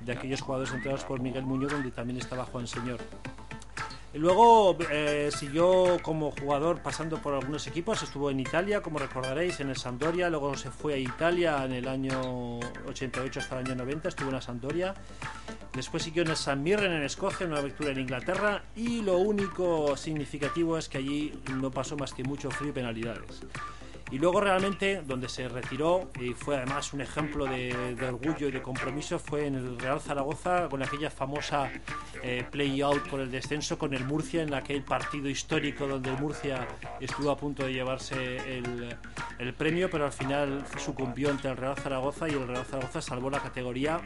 de 0.01 0.11
aquellos 0.11 0.41
jugadores 0.41 0.73
entrenados 0.73 1.05
por 1.05 1.19
Miguel 1.19 1.43
Muñoz, 1.45 1.71
donde 1.71 1.91
también 1.91 2.19
estaba 2.19 2.45
Juan 2.45 2.67
Señor. 2.67 2.99
Luego 4.15 4.77
eh, 4.91 5.29
siguió 5.35 5.97
como 6.01 6.31
jugador 6.31 6.81
pasando 6.81 7.21
por 7.21 7.33
algunos 7.33 7.67
equipos, 7.67 8.01
estuvo 8.01 8.31
en 8.31 8.39
Italia, 8.39 8.81
como 8.81 8.97
recordaréis, 8.97 9.59
en 9.59 9.69
el 9.69 9.75
Sampdoria, 9.75 10.29
luego 10.29 10.55
se 10.55 10.71
fue 10.71 10.93
a 10.93 10.97
Italia 10.97 11.65
en 11.65 11.73
el 11.73 11.87
año 11.87 12.59
88 12.87 13.41
hasta 13.41 13.59
el 13.59 13.67
año 13.67 13.75
90, 13.75 14.07
estuvo 14.07 14.29
en 14.29 14.35
la 14.35 14.41
Sampdoria, 14.41 14.93
después 15.73 16.03
siguió 16.03 16.23
en 16.23 16.29
el 16.29 16.37
San 16.37 16.63
Mirren 16.63 16.93
en 16.93 17.03
Escocia, 17.03 17.45
una 17.45 17.57
aventura 17.57 17.91
en 17.91 17.99
Inglaterra, 17.99 18.63
y 18.73 19.01
lo 19.01 19.17
único 19.17 19.97
significativo 19.97 20.77
es 20.77 20.87
que 20.87 20.99
allí 20.99 21.37
no 21.53 21.69
pasó 21.69 21.97
más 21.97 22.13
que 22.13 22.23
mucho 22.23 22.49
frío 22.51 22.69
y 22.69 22.73
penalidades. 22.73 23.43
Y 24.11 24.19
luego 24.19 24.39
realmente 24.39 25.01
donde 25.01 25.27
se 25.27 25.49
retiró 25.49 26.11
y 26.19 26.33
fue 26.33 26.57
además 26.57 26.93
un 26.93 27.01
ejemplo 27.01 27.45
de, 27.45 27.95
de 27.95 28.07
orgullo 28.07 28.47
y 28.47 28.51
de 28.51 28.61
compromiso 28.61 29.17
fue 29.17 29.47
en 29.47 29.55
el 29.55 29.79
Real 29.79 29.99
Zaragoza 29.99 30.69
con 30.69 30.83
aquella 30.83 31.09
famosa 31.09 31.71
eh, 32.21 32.45
play-out 32.49 33.07
por 33.09 33.19
el 33.19 33.31
descenso 33.31 33.79
con 33.79 33.93
el 33.93 34.05
Murcia 34.05 34.43
en 34.43 34.53
aquel 34.53 34.83
partido 34.83 35.27
histórico 35.27 35.87
donde 35.87 36.11
el 36.11 36.17
Murcia 36.19 36.67
estuvo 36.99 37.31
a 37.31 37.37
punto 37.37 37.65
de 37.65 37.73
llevarse 37.73 38.57
el, 38.57 38.95
el 39.39 39.53
premio 39.55 39.89
pero 39.89 40.05
al 40.05 40.13
final 40.13 40.63
sucumbió 40.77 41.31
ante 41.31 41.47
el 41.47 41.57
Real 41.57 41.75
Zaragoza 41.75 42.29
y 42.29 42.33
el 42.33 42.47
Real 42.47 42.65
Zaragoza 42.65 43.01
salvó 43.01 43.31
la 43.31 43.39
categoría 43.39 43.99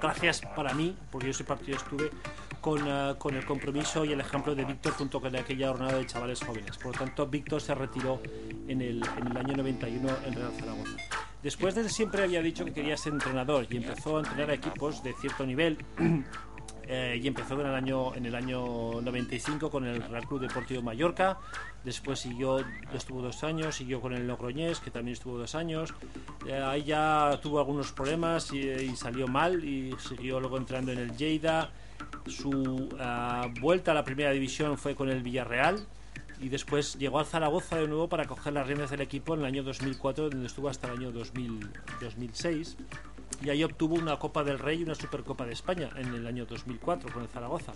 gracias 0.00 0.42
para 0.54 0.74
mí 0.74 0.94
porque 1.10 1.28
yo 1.28 1.30
ese 1.30 1.44
partido 1.44 1.78
estuve 1.78 2.10
con, 2.62 2.80
eh, 2.86 3.14
con 3.18 3.34
el 3.34 3.44
compromiso 3.44 4.04
y 4.06 4.12
el 4.12 4.20
ejemplo 4.20 4.54
de 4.54 4.64
Víctor 4.64 4.92
junto 4.92 5.20
con 5.20 5.36
aquella 5.36 5.68
jornada 5.68 5.98
de 5.98 6.06
chavales 6.06 6.40
jóvenes. 6.42 6.78
Por 6.78 6.92
lo 6.92 7.04
tanto, 7.04 7.26
Víctor 7.26 7.60
se 7.60 7.74
retiró 7.74 8.22
en 8.68 8.80
el, 8.80 9.02
en 9.22 9.32
el 9.32 9.36
año 9.36 9.56
91 9.56 10.08
en 10.26 10.34
Real 10.34 10.52
Zaragoza. 10.58 10.96
Después 11.42 11.74
de 11.74 11.88
siempre 11.88 12.22
había 12.22 12.42
dicho 12.42 12.64
que 12.64 12.72
quería 12.72 12.96
ser 12.96 13.14
entrenador 13.14 13.66
y 13.68 13.76
empezó 13.76 14.16
a 14.16 14.20
entrenar 14.20 14.50
a 14.50 14.54
equipos 14.54 15.02
de 15.02 15.14
cierto 15.14 15.46
nivel. 15.46 15.78
Eh, 16.84 17.20
y 17.22 17.28
empezó 17.28 17.54
en 17.60 17.68
el 17.68 17.74
año 17.74 18.12
en 18.16 18.26
el 18.26 18.34
año 18.34 19.00
95 19.00 19.70
con 19.70 19.86
el 19.86 20.02
Real 20.02 20.26
Club 20.26 20.40
Deportivo 20.40 20.82
Mallorca 20.82 21.38
después 21.84 22.18
siguió 22.18 22.58
estuvo 22.92 23.22
dos 23.22 23.44
años 23.44 23.76
siguió 23.76 24.00
con 24.00 24.12
el 24.14 24.26
Logroñés 24.26 24.80
que 24.80 24.90
también 24.90 25.12
estuvo 25.12 25.38
dos 25.38 25.54
años 25.54 25.94
Eh, 26.44 26.60
ahí 26.60 26.82
ya 26.82 27.38
tuvo 27.40 27.60
algunos 27.60 27.92
problemas 27.92 28.52
y, 28.52 28.68
y 28.68 28.96
salió 28.96 29.28
mal 29.28 29.64
y 29.64 29.94
siguió 30.00 30.40
luego 30.40 30.56
entrando 30.56 30.90
en 30.90 30.98
el 30.98 31.16
Lleida 31.16 31.70
su 32.26 32.88
ah, 32.98 33.48
vuelta 33.60 33.92
a 33.92 33.94
la 33.94 34.04
primera 34.04 34.32
división 34.32 34.76
fue 34.76 34.94
con 34.96 35.08
el 35.08 35.22
Villarreal 35.22 35.86
y 36.42 36.48
después 36.48 36.98
llegó 36.98 37.20
al 37.20 37.26
Zaragoza 37.26 37.76
de 37.76 37.86
nuevo 37.86 38.08
para 38.08 38.26
coger 38.26 38.52
las 38.52 38.66
riendas 38.66 38.90
del 38.90 39.00
equipo 39.00 39.34
en 39.34 39.40
el 39.40 39.46
año 39.46 39.62
2004 39.62 40.28
donde 40.28 40.46
estuvo 40.46 40.68
hasta 40.68 40.88
el 40.88 40.98
año 40.98 41.12
2000 41.12 41.70
2006 42.00 42.76
y 43.44 43.50
ahí 43.50 43.64
obtuvo 43.64 43.94
una 43.94 44.18
Copa 44.18 44.44
del 44.44 44.58
Rey 44.58 44.80
y 44.80 44.82
una 44.82 44.94
Supercopa 44.94 45.46
de 45.46 45.52
España 45.52 45.90
en 45.96 46.14
el 46.14 46.26
año 46.26 46.46
2004 46.46 47.12
con 47.12 47.22
el 47.22 47.28
Zaragoza. 47.28 47.72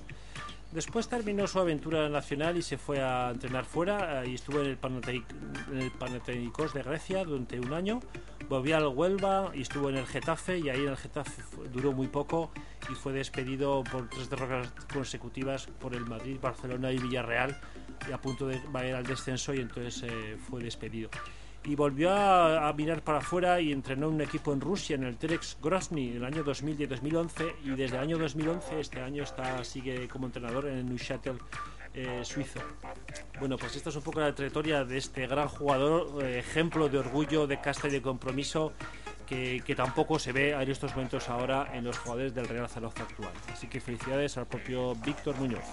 Después 0.72 1.08
terminó 1.08 1.46
su 1.46 1.58
aventura 1.58 2.08
nacional 2.08 2.56
y 2.56 2.62
se 2.62 2.76
fue 2.76 3.00
a 3.00 3.30
entrenar 3.30 3.64
fuera 3.64 4.26
y 4.26 4.34
estuvo 4.34 4.60
en 4.60 4.66
el, 4.66 4.76
Panathinaikos 4.78 6.74
de 6.74 6.82
Grecia 6.82 7.24
durante 7.24 7.58
un 7.60 7.72
año. 7.72 8.00
Volvió 8.48 8.76
al 8.76 8.88
Huelva 8.88 9.52
y 9.54 9.62
estuvo 9.62 9.88
en 9.88 9.96
el 9.96 10.06
Getafe 10.06 10.58
y 10.58 10.68
ahí 10.68 10.82
en 10.82 10.88
el 10.88 10.96
Getafe 10.96 11.42
duró 11.72 11.92
muy 11.92 12.08
poco 12.08 12.50
y 12.90 12.94
fue 12.94 13.12
despedido 13.12 13.82
por 13.84 14.08
tres 14.08 14.28
derrotas 14.28 14.70
consecutivas 14.92 15.66
por 15.66 15.94
el 15.94 16.04
Madrid, 16.04 16.38
Barcelona 16.40 16.92
y 16.92 16.98
Villarreal 16.98 17.58
y 18.08 18.12
a 18.12 18.18
punto 18.18 18.46
de 18.46 18.60
va 18.74 18.80
a 18.80 18.86
ir 18.86 18.94
al 18.94 19.04
descenso 19.04 19.54
y 19.54 19.60
entonces 19.60 20.02
eh, 20.04 20.36
fue 20.48 20.62
despedido 20.62 21.10
y 21.66 21.74
volvió 21.74 22.12
a, 22.12 22.68
a 22.68 22.72
mirar 22.72 23.02
para 23.02 23.18
afuera 23.18 23.60
y 23.60 23.72
entrenó 23.72 24.08
un 24.08 24.20
equipo 24.20 24.52
en 24.52 24.60
Rusia, 24.60 24.94
en 24.94 25.02
el 25.02 25.16
Terex 25.16 25.58
Grozny, 25.60 26.10
en 26.10 26.16
el 26.18 26.24
año 26.24 26.44
2000 26.44 26.80
y 26.80 26.86
2011, 26.86 27.56
y 27.64 27.70
desde 27.70 27.96
el 27.96 28.02
año 28.02 28.18
2011, 28.18 28.80
este 28.80 29.00
año, 29.00 29.24
está 29.24 29.64
sigue 29.64 30.06
como 30.06 30.26
entrenador 30.26 30.68
en 30.68 30.78
el 30.78 30.86
Neuchâtel 30.86 31.38
eh, 31.92 32.20
suizo. 32.24 32.60
Bueno, 33.40 33.56
pues 33.58 33.74
esta 33.74 33.90
es 33.90 33.96
un 33.96 34.02
poco 34.02 34.20
la 34.20 34.34
trayectoria 34.34 34.84
de 34.84 34.98
este 34.98 35.26
gran 35.26 35.48
jugador, 35.48 36.22
eh, 36.22 36.38
ejemplo 36.38 36.88
de 36.88 36.98
orgullo, 36.98 37.46
de 37.46 37.60
casta 37.60 37.88
y 37.88 37.90
de 37.90 38.02
compromiso, 38.02 38.72
que, 39.26 39.60
que 39.66 39.74
tampoco 39.74 40.20
se 40.20 40.30
ve 40.30 40.50
en 40.52 40.70
estos 40.70 40.92
momentos 40.92 41.28
ahora 41.28 41.70
en 41.72 41.84
los 41.84 41.98
jugadores 41.98 42.32
del 42.32 42.46
Real 42.46 42.68
Zaragoza 42.68 43.02
actual. 43.02 43.32
Así 43.52 43.66
que 43.66 43.80
felicidades 43.80 44.36
al 44.38 44.46
propio 44.46 44.94
Víctor 44.94 45.34
Muñoz. 45.36 45.64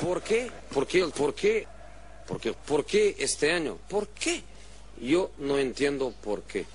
¿Por 0.00 0.22
qué? 0.22 0.50
¿Por 0.72 0.86
qué? 0.86 1.06
¿Por 1.06 1.34
qué? 1.34 1.66
¿Por 2.26 2.40
qué? 2.40 2.52
¿Por 2.52 2.84
qué 2.84 3.16
este 3.18 3.52
año? 3.52 3.76
¿Por 3.88 4.08
qué? 4.08 4.42
Yo 5.00 5.30
no 5.38 5.58
entiendo 5.58 6.12
por 6.22 6.42
qué. 6.42 6.66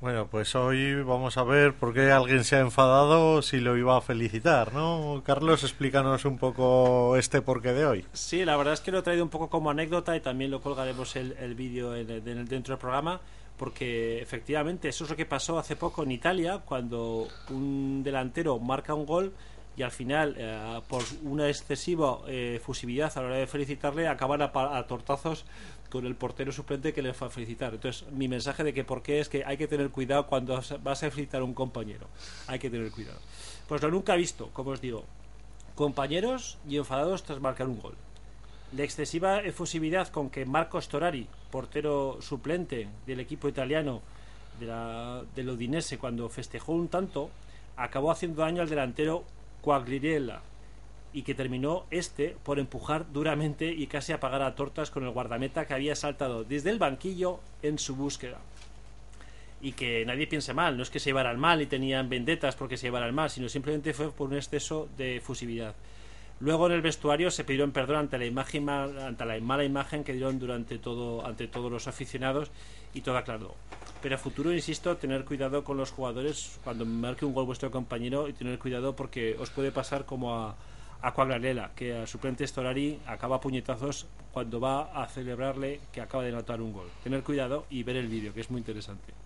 Bueno, 0.00 0.26
pues 0.28 0.56
hoy 0.56 1.00
vamos 1.02 1.36
a 1.36 1.44
ver 1.44 1.74
por 1.74 1.94
qué 1.94 2.10
alguien 2.10 2.42
se 2.42 2.56
ha 2.56 2.60
enfadado 2.60 3.40
si 3.42 3.60
lo 3.60 3.76
iba 3.76 3.96
a 3.96 4.00
felicitar, 4.00 4.72
¿no? 4.72 5.22
Carlos, 5.24 5.62
explícanos 5.62 6.24
un 6.24 6.38
poco 6.38 7.16
este 7.16 7.40
porqué 7.40 7.72
de 7.72 7.86
hoy. 7.86 8.04
Sí, 8.12 8.44
la 8.44 8.56
verdad 8.56 8.74
es 8.74 8.80
que 8.80 8.90
lo 8.90 8.98
he 8.98 9.02
traído 9.02 9.22
un 9.22 9.30
poco 9.30 9.48
como 9.48 9.70
anécdota 9.70 10.16
y 10.16 10.20
también 10.20 10.50
lo 10.50 10.60
colgaremos 10.60 11.14
el, 11.14 11.36
el 11.38 11.54
vídeo 11.54 11.92
dentro 11.92 12.74
del 12.74 12.78
programa 12.78 13.20
porque 13.56 14.20
efectivamente 14.20 14.88
eso 14.88 15.04
es 15.04 15.10
lo 15.10 15.16
que 15.16 15.26
pasó 15.26 15.58
hace 15.58 15.76
poco 15.76 16.02
en 16.02 16.10
Italia 16.10 16.62
cuando 16.64 17.28
un 17.50 18.02
delantero 18.02 18.58
marca 18.58 18.94
un 18.94 19.06
gol 19.06 19.32
y 19.76 19.82
al 19.82 19.90
final 19.90 20.34
eh, 20.36 20.80
por 20.88 21.02
una 21.22 21.48
excesiva 21.48 22.20
eh, 22.26 22.60
a 22.64 23.20
la 23.20 23.26
hora 23.26 23.36
de 23.36 23.46
felicitarle 23.46 24.08
acaban 24.08 24.42
a, 24.42 24.50
a 24.54 24.86
tortazos 24.86 25.44
con 25.88 26.06
el 26.06 26.14
portero 26.14 26.52
suplente 26.52 26.94
que 26.94 27.02
le 27.02 27.12
fue 27.12 27.28
a 27.28 27.30
felicitar. 27.30 27.74
Entonces, 27.74 28.10
mi 28.10 28.26
mensaje 28.26 28.64
de 28.64 28.72
que 28.72 28.82
por 28.82 29.02
qué 29.02 29.20
es 29.20 29.28
que 29.28 29.44
hay 29.44 29.58
que 29.58 29.68
tener 29.68 29.90
cuidado 29.90 30.26
cuando 30.26 30.58
vas 30.82 31.02
a 31.02 31.10
felicitar 31.10 31.42
a 31.42 31.44
un 31.44 31.52
compañero. 31.52 32.06
Hay 32.46 32.58
que 32.58 32.70
tener 32.70 32.90
cuidado. 32.90 33.18
Pues 33.68 33.82
lo 33.82 33.90
nunca 33.90 34.14
he 34.14 34.16
visto, 34.16 34.48
como 34.54 34.70
os 34.70 34.80
digo. 34.80 35.04
Compañeros 35.74 36.56
y 36.66 36.78
enfadados 36.78 37.22
tras 37.24 37.40
marcar 37.40 37.68
un 37.68 37.78
gol. 37.78 37.94
La 38.74 38.84
excesiva 38.84 39.40
efusividad 39.40 40.08
con 40.08 40.30
que 40.30 40.46
Marcos 40.46 40.88
Torari, 40.88 41.26
portero 41.50 42.16
suplente 42.22 42.88
del 43.06 43.20
equipo 43.20 43.46
italiano 43.46 44.00
de 44.58 44.66
la, 44.66 45.22
del 45.34 45.50
Udinese, 45.50 45.98
cuando 45.98 46.30
festejó 46.30 46.72
un 46.72 46.88
tanto, 46.88 47.28
acabó 47.76 48.10
haciendo 48.10 48.40
daño 48.40 48.62
al 48.62 48.70
delantero 48.70 49.24
Quagliarella 49.60 50.40
y 51.12 51.22
que 51.22 51.34
terminó 51.34 51.84
este 51.90 52.34
por 52.42 52.58
empujar 52.58 53.12
duramente 53.12 53.70
y 53.70 53.86
casi 53.88 54.12
apagar 54.12 54.40
a 54.40 54.54
tortas 54.54 54.90
con 54.90 55.04
el 55.04 55.10
guardameta 55.10 55.66
que 55.66 55.74
había 55.74 55.94
saltado 55.94 56.42
desde 56.42 56.70
el 56.70 56.78
banquillo 56.78 57.40
en 57.60 57.78
su 57.78 57.94
búsqueda. 57.94 58.38
Y 59.60 59.72
que 59.72 60.04
nadie 60.06 60.26
piense 60.26 60.54
mal, 60.54 60.78
no 60.78 60.82
es 60.82 60.88
que 60.88 60.98
se 60.98 61.10
llevaran 61.10 61.38
mal 61.38 61.60
y 61.60 61.66
tenían 61.66 62.08
vendetas 62.08 62.56
porque 62.56 62.78
se 62.78 62.86
llevaran 62.86 63.14
mal, 63.14 63.28
sino 63.28 63.50
simplemente 63.50 63.92
fue 63.92 64.10
por 64.10 64.30
un 64.30 64.36
exceso 64.36 64.88
de 64.96 65.16
efusividad. 65.16 65.74
Luego 66.42 66.66
en 66.66 66.72
el 66.72 66.82
vestuario 66.82 67.30
se 67.30 67.44
pidieron 67.44 67.70
perdón 67.70 67.98
ante 67.98 68.18
la 68.18 68.26
imagen 68.26 68.68
ante 68.68 69.24
la 69.24 69.38
mala 69.38 69.62
imagen 69.62 70.02
que 70.02 70.12
dieron 70.12 70.40
durante 70.40 70.76
todo 70.76 71.24
ante 71.24 71.46
todos 71.46 71.70
los 71.70 71.86
aficionados 71.86 72.50
y 72.92 73.02
todo 73.02 73.16
aclaró. 73.16 73.54
Pero 74.02 74.16
a 74.16 74.18
futuro 74.18 74.52
insisto 74.52 74.96
tener 74.96 75.24
cuidado 75.24 75.62
con 75.62 75.76
los 75.76 75.92
jugadores 75.92 76.58
cuando 76.64 76.84
marque 76.84 77.24
un 77.24 77.32
gol 77.32 77.46
vuestro 77.46 77.70
compañero 77.70 78.26
y 78.26 78.32
tener 78.32 78.58
cuidado 78.58 78.96
porque 78.96 79.36
os 79.38 79.50
puede 79.50 79.70
pasar 79.70 80.04
como 80.04 80.34
a 80.34 80.56
a 81.00 81.70
que 81.76 81.96
a 81.96 82.08
suplente 82.08 82.44
Storari 82.44 82.98
acaba 83.06 83.40
puñetazos 83.40 84.08
cuando 84.32 84.58
va 84.58 85.00
a 85.00 85.06
celebrarle 85.06 85.78
que 85.92 86.00
acaba 86.00 86.24
de 86.24 86.30
anotar 86.30 86.60
un 86.60 86.72
gol. 86.72 86.88
Tener 87.04 87.22
cuidado 87.22 87.66
y 87.70 87.84
ver 87.84 87.96
el 87.96 88.08
vídeo, 88.08 88.34
que 88.34 88.40
es 88.40 88.50
muy 88.50 88.58
interesante. 88.58 89.21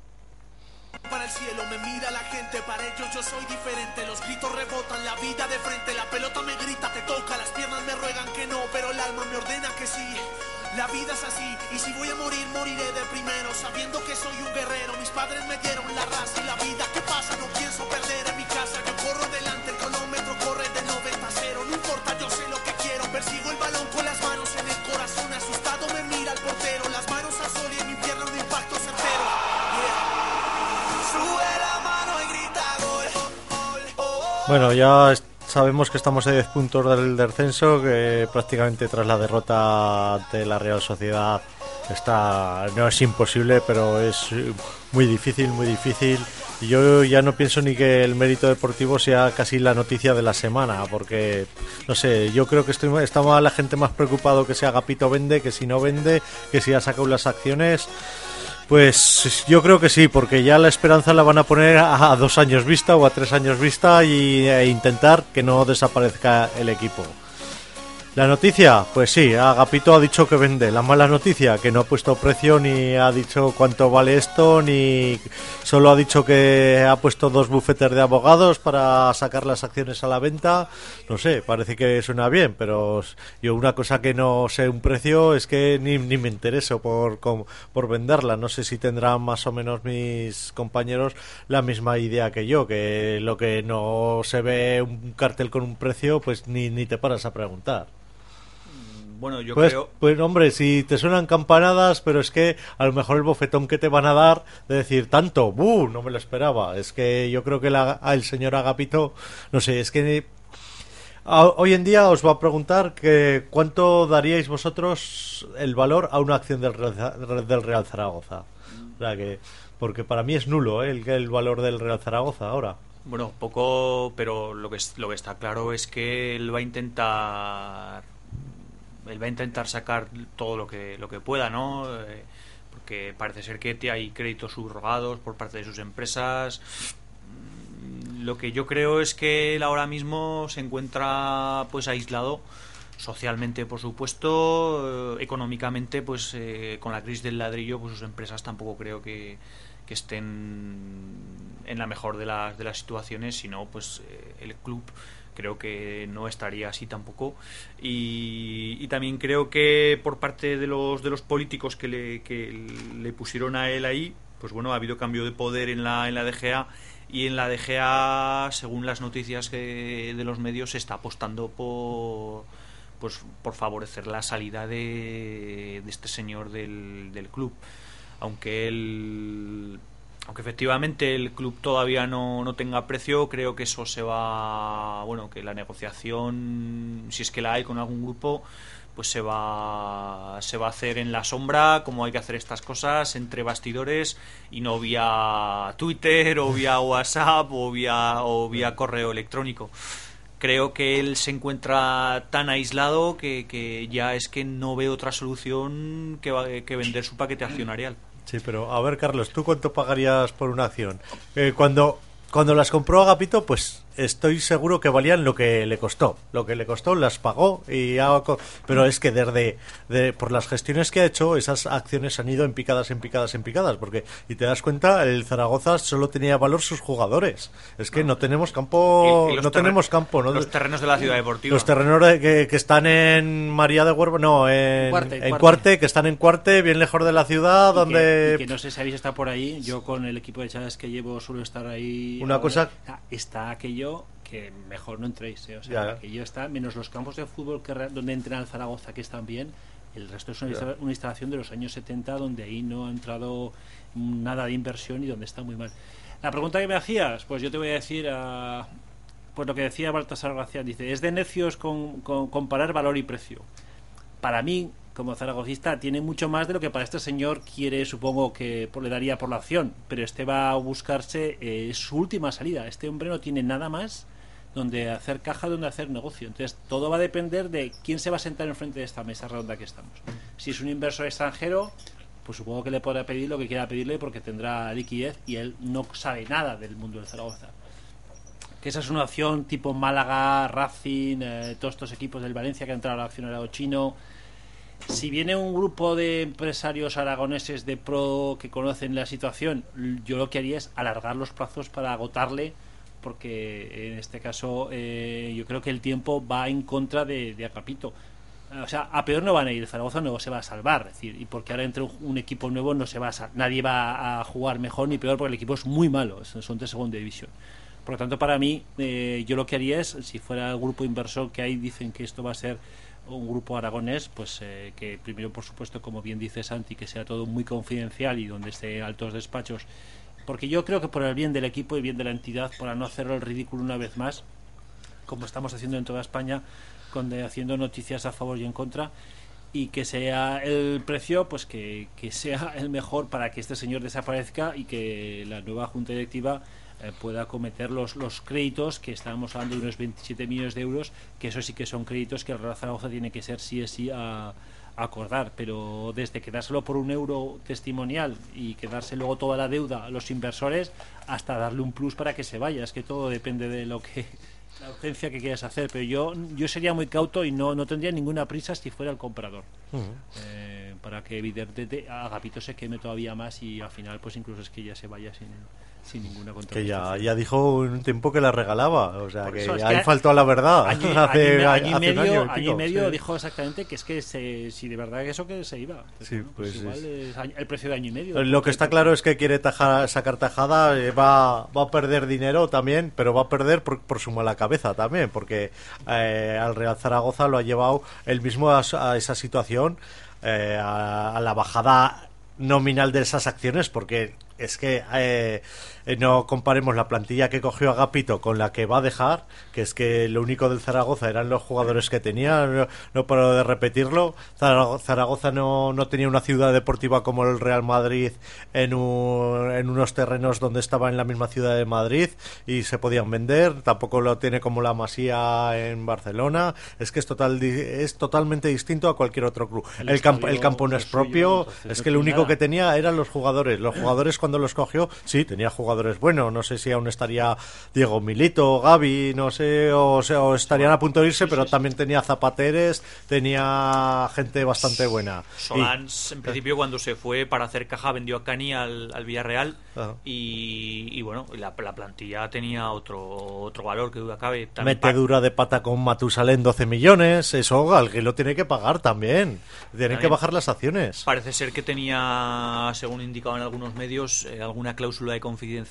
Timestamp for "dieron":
15.58-15.84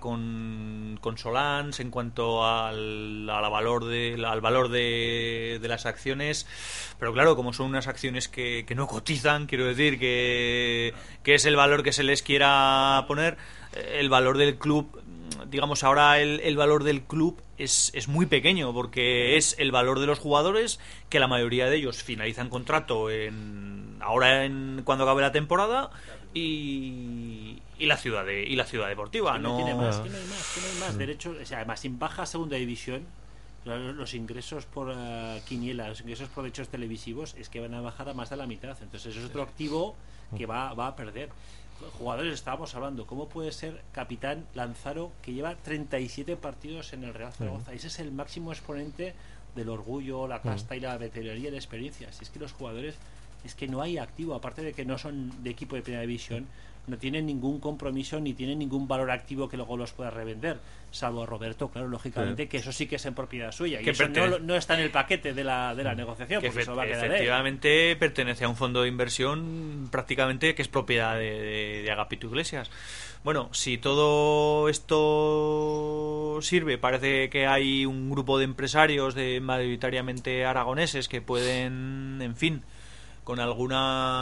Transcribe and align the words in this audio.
con, 0.00 0.98
con 1.00 1.18
Solans 1.18 1.80
en 1.80 1.90
cuanto 1.90 2.46
al, 2.46 3.28
al 3.28 3.50
valor 3.50 3.86
de 3.86 4.22
al 4.26 4.40
valor 4.40 4.68
de, 4.68 5.58
de 5.60 5.68
las 5.68 5.86
acciones. 5.86 6.46
Pero 6.98 7.12
claro 7.12 7.36
como 7.36 7.52
son 7.52 7.66
unas 7.66 7.86
acciones 7.86 8.28
que, 8.28 8.64
que 8.66 8.74
no 8.74 8.86
cotizan 8.86 9.46
quiero 9.46 9.66
decir 9.66 9.98
que, 9.98 10.94
que 11.22 11.34
es 11.34 11.44
el 11.46 11.56
valor 11.56 11.82
que 11.82 11.92
se 11.92 12.02
les 12.02 12.22
quiera 12.22 13.04
poner 13.08 13.36
eh, 13.74 13.96
el 14.00 14.08
valor 14.08 14.38
del 14.38 14.58
club 14.58 15.02
digamos 15.46 15.84
ahora 15.84 16.20
el, 16.20 16.40
el 16.40 16.56
valor 16.56 16.84
del 16.84 17.02
club 17.02 17.40
es, 17.56 17.90
es, 17.94 18.08
muy 18.08 18.26
pequeño 18.26 18.72
porque 18.72 19.36
es 19.36 19.56
el 19.58 19.72
valor 19.72 19.98
de 19.98 20.06
los 20.06 20.18
jugadores 20.18 20.78
que 21.08 21.20
la 21.20 21.26
mayoría 21.26 21.70
de 21.70 21.76
ellos 21.76 22.02
finalizan 22.02 22.48
contrato 22.50 23.10
en 23.10 23.96
ahora 24.00 24.44
en 24.44 24.82
cuando 24.84 25.04
acabe 25.04 25.22
la 25.22 25.32
temporada 25.32 25.90
y, 26.34 27.62
y 27.78 27.86
la 27.86 27.96
ciudad 27.96 28.24
de, 28.24 28.42
y 28.42 28.56
la 28.56 28.64
ciudad 28.64 28.88
deportiva 28.88 29.34
Que 29.34 29.38
no, 29.40 29.56
tiene 29.56 29.74
más, 29.74 29.96
que 30.00 30.10
no 30.10 30.16
hay 30.16 30.24
más, 30.24 30.52
que 30.54 30.60
no 30.60 30.66
hay 30.66 30.80
más 30.80 30.98
derechos. 30.98 31.36
O 31.40 31.44
sea, 31.46 31.58
además, 31.58 31.80
sin 31.80 31.98
baja 31.98 32.22
a 32.22 32.26
segunda 32.26 32.56
división, 32.56 33.02
lo- 33.64 33.92
los 33.92 34.14
ingresos 34.14 34.66
por 34.66 34.92
eh, 34.96 35.40
quiniela, 35.46 35.88
los 35.88 36.00
ingresos 36.00 36.28
por 36.28 36.44
derechos 36.44 36.68
televisivos, 36.68 37.34
es 37.38 37.48
que 37.48 37.60
van 37.60 37.74
a 37.74 37.80
bajar 37.80 38.08
a 38.08 38.14
más 38.14 38.30
de 38.30 38.36
la 38.36 38.46
mitad. 38.46 38.76
Entonces, 38.82 39.06
eso 39.14 39.20
es 39.20 39.26
otro 39.30 39.42
activo 39.42 39.94
que 40.36 40.46
va, 40.46 40.74
va 40.74 40.88
a 40.88 40.96
perder. 40.96 41.28
Jugadores, 41.98 42.34
estábamos 42.34 42.74
hablando, 42.74 43.06
¿cómo 43.06 43.28
puede 43.28 43.52
ser 43.52 43.80
capitán 43.92 44.44
Lanzaro 44.54 45.12
que 45.22 45.32
lleva 45.32 45.54
37 45.54 46.36
partidos 46.36 46.92
en 46.92 47.04
el 47.04 47.14
Real 47.14 47.32
Zaragoza? 47.32 47.72
Ese 47.72 47.86
es 47.86 48.00
el 48.00 48.10
máximo 48.10 48.50
exponente 48.52 49.14
del 49.54 49.68
orgullo, 49.68 50.26
la 50.26 50.42
casta 50.42 50.74
y 50.76 50.80
la 50.80 50.96
veteranía 50.98 51.48
y 51.48 51.50
la 51.52 51.56
experiencia. 51.56 52.12
Si 52.12 52.24
es 52.24 52.30
que 52.30 52.40
los 52.40 52.52
jugadores, 52.52 52.96
es 53.44 53.54
que 53.54 53.68
no 53.68 53.80
hay 53.80 53.96
activo, 53.96 54.34
aparte 54.34 54.62
de 54.62 54.72
que 54.72 54.84
no 54.84 54.98
son 54.98 55.32
de 55.44 55.50
equipo 55.50 55.76
de 55.76 55.82
primera 55.82 56.00
división, 56.02 56.46
no 56.88 56.98
tienen 56.98 57.26
ningún 57.26 57.60
compromiso 57.60 58.18
ni 58.20 58.34
tienen 58.34 58.58
ningún 58.58 58.88
valor 58.88 59.10
activo 59.10 59.48
que 59.48 59.56
luego 59.56 59.76
los 59.76 59.92
pueda 59.92 60.10
revender, 60.10 60.58
salvo 60.90 61.26
Roberto, 61.26 61.68
claro, 61.68 61.88
lógicamente, 61.88 62.44
Sí. 62.44 62.48
que 62.48 62.56
eso 62.58 62.72
sí 62.72 62.86
que 62.86 62.96
es 62.96 63.06
en 63.06 63.14
propiedad 63.14 63.52
suya. 63.52 63.80
Y 63.80 63.88
eso 63.88 64.08
no, 64.08 64.38
no 64.38 64.56
está 64.56 64.74
en 64.74 64.80
el 64.80 64.90
paquete 64.90 65.34
de 65.34 65.44
la, 65.44 65.74
de 65.74 65.84
la 65.84 65.94
negociación, 65.94 66.40
que 66.40 66.48
porque 66.48 66.62
eso 66.62 66.74
va 66.74 66.84
a 66.84 66.86
quedar 66.86 67.04
él. 67.04 67.12
efectivamente 67.12 67.96
pertenece 67.96 68.44
a 68.44 68.48
un 68.48 68.56
fondo 68.56 68.82
de 68.82 68.88
inversión 68.88 69.88
prácticamente 69.90 70.54
que 70.54 70.62
es 70.62 70.68
propiedad 70.68 71.16
de, 71.16 71.30
de, 71.30 71.82
de 71.82 71.90
Agapito 71.90 72.26
Iglesias. 72.26 72.70
Bueno, 73.24 73.48
si 73.52 73.78
todo 73.78 74.68
esto 74.68 76.38
sirve, 76.40 76.78
parece 76.78 77.28
que 77.30 77.46
hay 77.46 77.84
un 77.84 78.10
grupo 78.10 78.38
de 78.38 78.44
empresarios 78.44 79.14
de 79.14 79.40
mayoritariamente 79.40 80.44
aragoneses 80.44 81.08
que 81.08 81.20
pueden, 81.20 82.18
en 82.22 82.36
fin, 82.36 82.62
con 83.28 83.40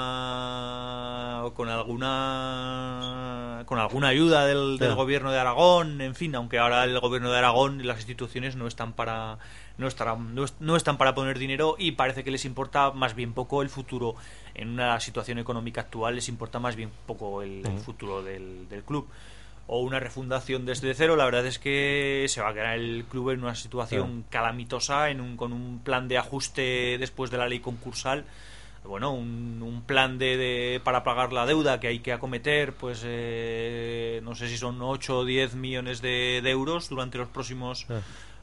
alguna 0.06 1.42
con 1.54 1.68
alguna 1.68 3.62
con 3.66 3.78
alguna 3.78 4.08
ayuda 4.08 4.46
del, 4.46 4.78
del 4.78 4.94
gobierno 4.96 5.30
de 5.30 5.38
Aragón 5.38 6.00
en 6.00 6.14
fin 6.14 6.34
aunque 6.34 6.58
ahora 6.58 6.84
el 6.84 6.98
gobierno 7.00 7.30
de 7.30 7.38
Aragón 7.38 7.80
y 7.80 7.84
las 7.84 7.98
instituciones 7.98 8.56
no 8.56 8.66
están 8.66 8.92
para 8.94 9.38
no 9.78 9.86
estarán 9.86 10.34
no, 10.34 10.44
es- 10.44 10.54
no 10.60 10.74
están 10.76 10.98
para 10.98 11.14
poner 11.14 11.38
dinero 11.38 11.76
y 11.78 11.92
parece 11.92 12.24
que 12.24 12.30
les 12.30 12.44
importa 12.44 12.90
más 12.92 13.14
bien 13.14 13.32
poco 13.32 13.62
el 13.62 13.68
futuro. 13.68 14.14
En 14.54 14.70
una 14.70 14.98
situación 15.00 15.38
económica 15.38 15.82
actual 15.82 16.14
les 16.16 16.28
importa 16.28 16.58
más 16.58 16.76
bien 16.76 16.90
poco 17.06 17.42
el, 17.42 17.62
futuro 17.78 18.22
del, 18.22 18.68
del 18.70 18.82
club. 18.84 19.06
O 19.68 19.80
una 19.80 20.00
refundación 20.00 20.64
desde 20.64 20.94
cero, 20.94 21.14
la 21.16 21.24
verdad 21.26 21.44
es 21.44 21.58
que 21.58 22.24
se 22.28 22.40
va 22.40 22.48
a 22.50 22.54
quedar 22.54 22.76
el 22.76 23.04
club 23.10 23.30
en 23.30 23.42
una 23.42 23.54
situación 23.54 24.24
calamitosa, 24.30 25.10
en 25.10 25.20
un, 25.20 25.36
con 25.36 25.52
un 25.52 25.80
plan 25.84 26.08
de 26.08 26.16
ajuste 26.18 26.96
después 26.98 27.30
de 27.30 27.36
la 27.38 27.48
ley 27.48 27.58
concursal, 27.60 28.24
bueno, 28.86 29.12
un, 29.12 29.60
un 29.62 29.82
plan 29.82 30.18
de, 30.18 30.36
de- 30.36 30.80
para 30.82 31.04
pagar 31.04 31.32
la 31.32 31.44
deuda 31.46 31.80
que 31.80 31.88
hay 31.88 31.98
que 31.98 32.12
acometer, 32.12 32.72
pues 32.72 33.02
eh, 33.04 34.20
no 34.24 34.34
sé 34.34 34.48
si 34.48 34.56
son 34.56 34.80
8 34.80 35.18
o 35.18 35.24
10 35.24 35.54
millones 35.54 36.00
de, 36.02 36.38
euros 36.44 36.88
durante 36.88 37.18
los 37.18 37.28
próximos 37.28 37.86
Ah. 37.90 38.00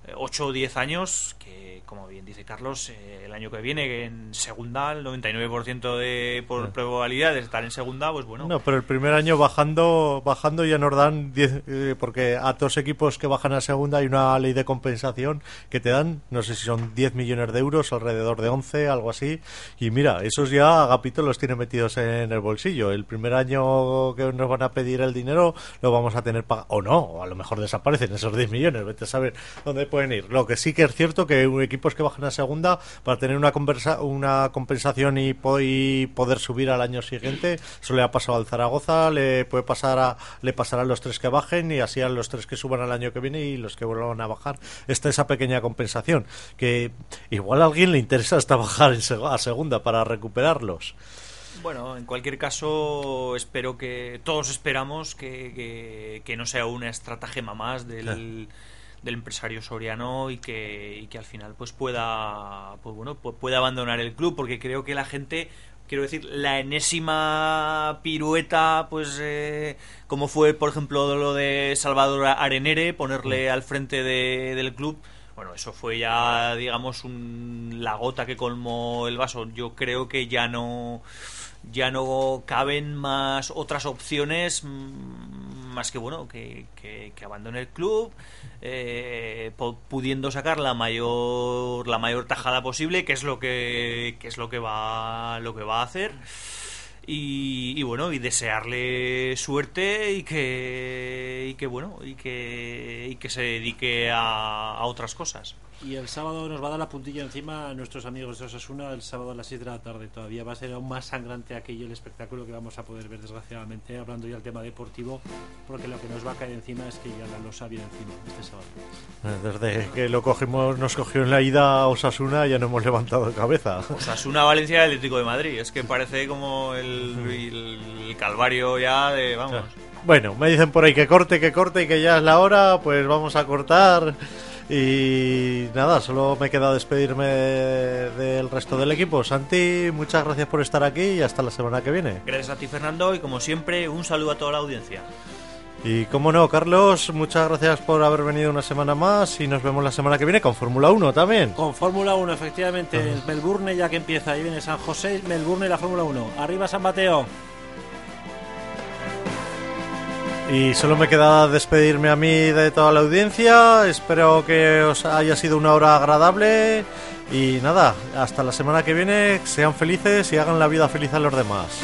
Eh, 0.07 0.13
8 0.15 0.47
o 0.47 0.51
10 0.51 0.77
años, 0.77 1.35
que 1.39 1.81
como 1.85 2.07
bien 2.07 2.25
dice 2.25 2.43
Carlos, 2.43 2.89
eh, 2.89 3.23
el 3.25 3.33
año 3.33 3.51
que 3.51 3.61
viene 3.61 4.05
en 4.05 4.33
segunda, 4.33 4.93
el 4.93 5.03
99% 5.03 5.97
de 5.97 6.43
por 6.47 6.65
Ah. 6.65 6.69
probabilidad 6.73 7.33
de 7.33 7.39
estar 7.41 7.63
en 7.63 7.71
segunda, 7.71 8.11
pues 8.11 8.25
bueno. 8.25 8.47
No, 8.47 8.59
pero 8.61 8.77
el 8.77 8.83
primer 8.83 9.13
año 9.13 9.37
bajando 9.37 10.21
bajando 10.25 10.65
ya 10.65 10.77
nos 10.77 10.95
dan 10.95 11.33
10, 11.33 11.61
eh, 11.67 11.95
porque 11.99 12.35
a 12.41 12.53
dos 12.53 12.77
equipos 12.77 13.17
que 13.17 13.27
bajan 13.27 13.53
a 13.53 13.61
segunda 13.61 13.99
hay 13.99 14.07
una 14.07 14.37
ley 14.39 14.53
de 14.53 14.65
compensación 14.65 15.43
que 15.69 15.79
te 15.79 15.89
dan, 15.89 16.21
no 16.31 16.41
sé 16.41 16.55
si 16.55 16.65
son 16.65 16.95
10 16.95 17.13
millones 17.15 17.53
de 17.53 17.59
euros, 17.59 17.91
alrededor 17.93 18.41
de 18.41 18.49
11, 18.49 18.87
algo 18.87 19.09
así. 19.09 19.39
Y 19.79 19.91
mira, 19.91 20.23
esos 20.23 20.49
ya 20.49 20.83
Agapito 20.83 21.21
los 21.21 21.37
tiene 21.37 21.55
metidos 21.55 21.97
en 21.97 22.31
el 22.31 22.39
bolsillo. 22.39 22.91
El 22.91 23.05
primer 23.05 23.33
año 23.33 24.15
que 24.15 24.31
nos 24.33 24.49
van 24.49 24.63
a 24.63 24.71
pedir 24.71 25.01
el 25.01 25.13
dinero 25.13 25.53
lo 25.81 25.91
vamos 25.91 26.15
a 26.15 26.23
tener 26.23 26.43
pagado. 26.43 26.67
O 26.69 26.81
no, 26.81 26.97
o 26.99 27.23
a 27.23 27.27
lo 27.27 27.35
mejor 27.35 27.59
desaparecen 27.59 28.13
esos 28.13 28.35
10 28.35 28.49
millones, 28.51 28.83
vete 28.85 29.03
a 29.03 29.07
saber 29.07 29.33
dónde 29.63 29.85
pueden 29.93 30.11
ir. 30.11 30.25
Lo 30.31 30.47
que 30.47 30.57
sí 30.57 30.73
que 30.73 30.81
es 30.81 30.95
cierto 30.95 31.27
que 31.27 31.43
equipos 31.61 31.93
que 31.93 32.01
bajan 32.01 32.23
a 32.25 32.31
segunda 32.31 32.79
para 33.03 33.19
tener 33.19 33.37
una, 33.37 33.51
conversa, 33.51 34.01
una 34.01 34.49
compensación 34.51 35.19
y, 35.19 35.35
po- 35.35 35.59
y 35.59 36.07
poder 36.15 36.39
subir 36.39 36.71
al 36.71 36.81
año 36.81 37.03
siguiente, 37.03 37.59
eso 37.79 37.93
le 37.93 38.01
ha 38.01 38.09
pasado 38.09 38.39
al 38.39 38.47
Zaragoza, 38.47 39.11
le 39.11 39.45
puede 39.45 39.63
pasar 39.63 39.99
a, 39.99 40.17
le 40.41 40.51
pasará 40.51 40.81
a 40.81 40.85
los 40.85 40.99
tres 40.99 41.19
que 41.19 41.27
bajen 41.27 41.71
y 41.71 41.79
así 41.79 42.01
a 42.01 42.09
los 42.09 42.27
tres 42.27 42.47
que 42.47 42.55
suban 42.57 42.81
al 42.81 42.91
año 42.91 43.13
que 43.13 43.19
viene 43.19 43.41
y 43.41 43.57
los 43.57 43.75
que 43.75 43.85
vuelvan 43.85 44.19
a 44.19 44.25
bajar. 44.25 44.57
Está 44.87 45.09
esa 45.09 45.27
pequeña 45.27 45.61
compensación 45.61 46.25
que 46.57 46.89
igual 47.29 47.61
a 47.61 47.65
alguien 47.65 47.91
le 47.91 47.99
interesa 47.99 48.37
hasta 48.37 48.55
bajar 48.55 48.93
en 48.93 49.01
seg- 49.01 49.31
a 49.31 49.37
segunda 49.37 49.83
para 49.83 50.03
recuperarlos. 50.03 50.95
Bueno, 51.61 51.97
en 51.97 52.05
cualquier 52.05 52.39
caso, 52.39 53.35
espero 53.35 53.77
que 53.77 54.19
todos 54.23 54.49
esperamos 54.49 55.13
que, 55.13 55.53
que- 55.53 56.23
que 56.25 56.35
no 56.35 56.47
sea 56.47 56.65
una 56.65 56.89
estratagema 56.89 57.53
más 57.53 57.87
del, 57.87 58.47
del 59.03 59.15
empresario 59.15 59.61
soriano 59.61 60.29
y 60.31 60.37
que, 60.37 60.99
y 61.01 61.07
que 61.07 61.17
al 61.17 61.25
final 61.25 61.53
pues 61.57 61.71
pueda 61.73 62.75
pues 62.81 62.95
bueno 62.95 63.17
pu- 63.21 63.35
pueda 63.35 63.57
abandonar 63.57 63.99
el 63.99 64.13
club 64.13 64.35
porque 64.35 64.59
creo 64.59 64.83
que 64.83 64.95
la 64.95 65.05
gente 65.05 65.49
quiero 65.87 66.03
decir 66.03 66.23
la 66.25 66.59
enésima 66.59 67.99
pirueta 68.01 68.87
pues 68.89 69.17
eh, 69.21 69.77
como 70.07 70.27
fue 70.27 70.53
por 70.53 70.69
ejemplo 70.69 71.15
lo 71.17 71.33
de 71.33 71.73
Salvador 71.75 72.25
Arenere 72.25 72.93
ponerle 72.93 73.49
al 73.49 73.61
frente 73.63 74.03
de- 74.03 74.53
del 74.55 74.73
club 74.73 74.97
bueno, 75.35 75.55
eso 75.55 75.73
fue 75.73 75.97
ya, 75.97 76.55
digamos, 76.55 77.03
un, 77.03 77.77
la 77.79 77.95
gota 77.95 78.27
que 78.27 78.37
colmó 78.37 79.07
el 79.07 79.17
vaso. 79.17 79.49
Yo 79.55 79.73
creo 79.73 80.07
que 80.07 80.27
ya 80.27 80.47
no, 80.47 81.01
ya 81.71 81.89
no 81.89 82.43
caben 82.45 82.93
más 82.95 83.49
otras 83.49 83.87
opciones 83.87 84.63
mm, 84.63 85.62
más 85.73 85.91
que 85.91 85.97
bueno 85.97 86.27
que, 86.27 86.65
que, 86.75 87.25
abandone 87.25 87.59
el 87.59 87.67
club, 87.67 88.11
eh, 88.61 89.51
pudiendo 89.89 90.31
sacar 90.31 90.59
la 90.59 90.73
mayor 90.73 91.87
la 91.87 91.97
mayor 91.97 92.25
tajada 92.25 92.61
posible, 92.63 93.05
que 93.05 93.13
es 93.13 93.23
lo 93.23 93.39
que, 93.39 94.17
que 94.19 94.27
es 94.27 94.37
lo 94.37 94.49
que 94.49 94.59
va 94.59 95.39
lo 95.41 95.55
que 95.55 95.63
va 95.63 95.81
a 95.81 95.83
hacer. 95.83 96.11
Y, 97.05 97.73
y 97.75 97.83
bueno 97.83 98.13
y 98.13 98.19
desearle 98.19 99.35
suerte 99.35 100.13
y 100.13 100.23
que 100.23 101.47
y 101.49 101.55
que 101.55 101.67
bueno 101.67 101.99
y 102.01 102.15
que 102.15 103.09
y 103.11 103.15
que 103.17 103.29
se 103.29 103.41
dedique 103.41 104.09
a, 104.09 104.77
a 104.77 104.85
otras 104.85 105.13
cosas 105.13 105.57
Y 105.81 105.95
el 105.95 106.07
sábado 106.07 106.47
nos 106.47 106.61
va 106.63 106.67
a 106.67 106.69
dar 106.71 106.79
la 106.79 106.87
puntilla 106.87 107.23
encima 107.23 107.69
a 107.69 107.73
nuestros 107.73 108.05
amigos 108.05 108.39
de 108.39 108.45
Osasuna 108.45 108.91
el 108.91 109.01
sábado 109.01 109.31
a 109.31 109.35
las 109.35 109.47
6 109.47 109.59
de 109.59 109.65
la 109.65 109.79
tarde. 109.81 110.07
Todavía 110.07 110.43
va 110.45 110.53
a 110.53 110.55
ser 110.55 110.71
aún 110.71 110.87
más 110.87 111.05
sangrante 111.05 111.55
aquello 111.55 111.85
el 111.85 111.91
espectáculo 111.91 112.45
que 112.45 112.53
vamos 112.53 112.77
a 112.79 112.83
poder 112.83 113.09
ver, 113.09 113.19
desgraciadamente, 113.19 113.97
hablando 113.97 114.27
ya 114.27 114.35
del 114.35 114.43
tema 114.43 114.61
deportivo, 114.61 115.19
porque 115.67 115.89
lo 115.89 115.99
que 115.99 116.07
nos 116.07 116.25
va 116.25 116.31
a 116.31 116.35
caer 116.35 116.51
encima 116.53 116.87
es 116.87 116.95
que 116.99 117.09
ya 117.09 117.25
la 117.27 117.39
losa 117.39 117.67
viene 117.67 117.83
encima 117.85 118.13
este 118.27 118.43
sábado. 118.43 119.59
Desde 119.59 119.89
que 119.91 120.07
lo 120.09 120.21
cogimos, 120.21 120.77
nos 120.79 120.95
cogió 120.95 121.23
en 121.23 121.29
la 121.31 121.41
ida 121.41 121.81
a 121.81 121.87
Osasuna 121.87 122.47
ya 122.47 122.59
no 122.59 122.67
hemos 122.67 122.85
levantado 122.85 123.31
cabeza. 123.33 123.79
Osasuna 123.79 124.43
Valencia 124.43 124.77
y 124.83 124.85
Atlético 124.85 125.17
de 125.17 125.23
Madrid 125.25 125.59
es 125.59 125.71
que 125.73 125.83
parece 125.83 126.27
como 126.29 126.75
el, 126.75 127.17
el- 127.29 127.79
el 128.07 128.17
calvario 128.17 128.77
ya 128.79 129.11
de 129.11 129.35
vamos 129.35 129.63
Bueno, 130.05 130.35
me 130.35 130.49
dicen 130.49 130.71
por 130.71 130.85
ahí 130.85 130.93
que 130.93 131.07
corte, 131.07 131.39
que 131.39 131.51
corte 131.51 131.83
y 131.83 131.87
que 131.87 132.01
ya 132.01 132.17
es 132.17 132.23
la 132.23 132.39
hora, 132.39 132.79
pues 132.81 133.05
vamos 133.07 133.35
a 133.35 133.45
cortar. 133.45 134.13
Y 134.69 135.67
nada, 135.75 135.99
solo 136.01 136.37
me 136.39 136.49
queda 136.49 136.73
despedirme 136.73 137.25
del 137.27 138.49
resto 138.49 138.77
del 138.77 138.91
equipo. 138.91 139.23
Santi, 139.23 139.89
muchas 139.93 140.23
gracias 140.23 140.47
por 140.47 140.61
estar 140.61 140.83
aquí 140.83 141.01
y 141.01 141.21
hasta 141.21 141.43
la 141.43 141.51
semana 141.51 141.81
que 141.81 141.91
viene. 141.91 142.21
gracias 142.25 142.49
a 142.49 142.55
ti 142.55 142.67
Fernando 142.67 143.13
y 143.13 143.19
como 143.19 143.39
siempre 143.39 143.89
un 143.89 144.03
saludo 144.03 144.31
a 144.31 144.35
toda 144.35 144.53
la 144.53 144.57
audiencia 144.59 145.01
Y 145.83 146.05
como 146.05 146.31
no, 146.31 146.47
Carlos, 146.47 147.11
muchas 147.13 147.49
gracias 147.49 147.81
por 147.81 148.01
haber 148.03 148.23
venido 148.23 148.49
una 148.51 148.61
semana 148.61 148.95
más 148.95 149.39
y 149.41 149.47
nos 149.47 149.61
vemos 149.61 149.83
la 149.83 149.91
semana 149.91 150.17
que 150.17 150.23
viene 150.25 150.39
con 150.39 150.55
Fórmula 150.55 150.91
1 150.91 151.11
también. 151.11 151.49
Con 151.51 151.73
Fórmula 151.75 152.15
1, 152.15 152.31
efectivamente, 152.31 152.97
el 152.97 153.21
Melbourne 153.27 153.75
ya 153.75 153.89
que 153.89 153.97
empieza, 153.97 154.31
ahí 154.31 154.43
viene 154.43 154.61
San 154.61 154.77
José, 154.77 155.21
Melbourne 155.27 155.65
y 155.65 155.69
la 155.69 155.77
Fórmula 155.77 156.03
1. 156.03 156.27
Arriba 156.39 156.67
San 156.69 156.81
Mateo. 156.81 157.25
Y 160.51 160.73
solo 160.73 160.95
me 160.95 161.07
queda 161.07 161.47
despedirme 161.47 162.09
a 162.09 162.15
mí 162.15 162.51
de 162.51 162.69
toda 162.71 162.91
la 162.91 162.99
audiencia. 162.99 163.87
Espero 163.87 164.45
que 164.45 164.81
os 164.81 165.05
haya 165.05 165.35
sido 165.35 165.57
una 165.57 165.73
hora 165.73 165.95
agradable. 165.95 166.83
Y 167.31 167.59
nada, 167.63 167.95
hasta 168.15 168.43
la 168.43 168.51
semana 168.51 168.83
que 168.83 168.93
viene. 168.93 169.39
Sean 169.45 169.73
felices 169.73 170.31
y 170.33 170.37
hagan 170.37 170.59
la 170.59 170.67
vida 170.67 170.89
feliz 170.89 171.13
a 171.13 171.19
los 171.19 171.35
demás. 171.35 171.79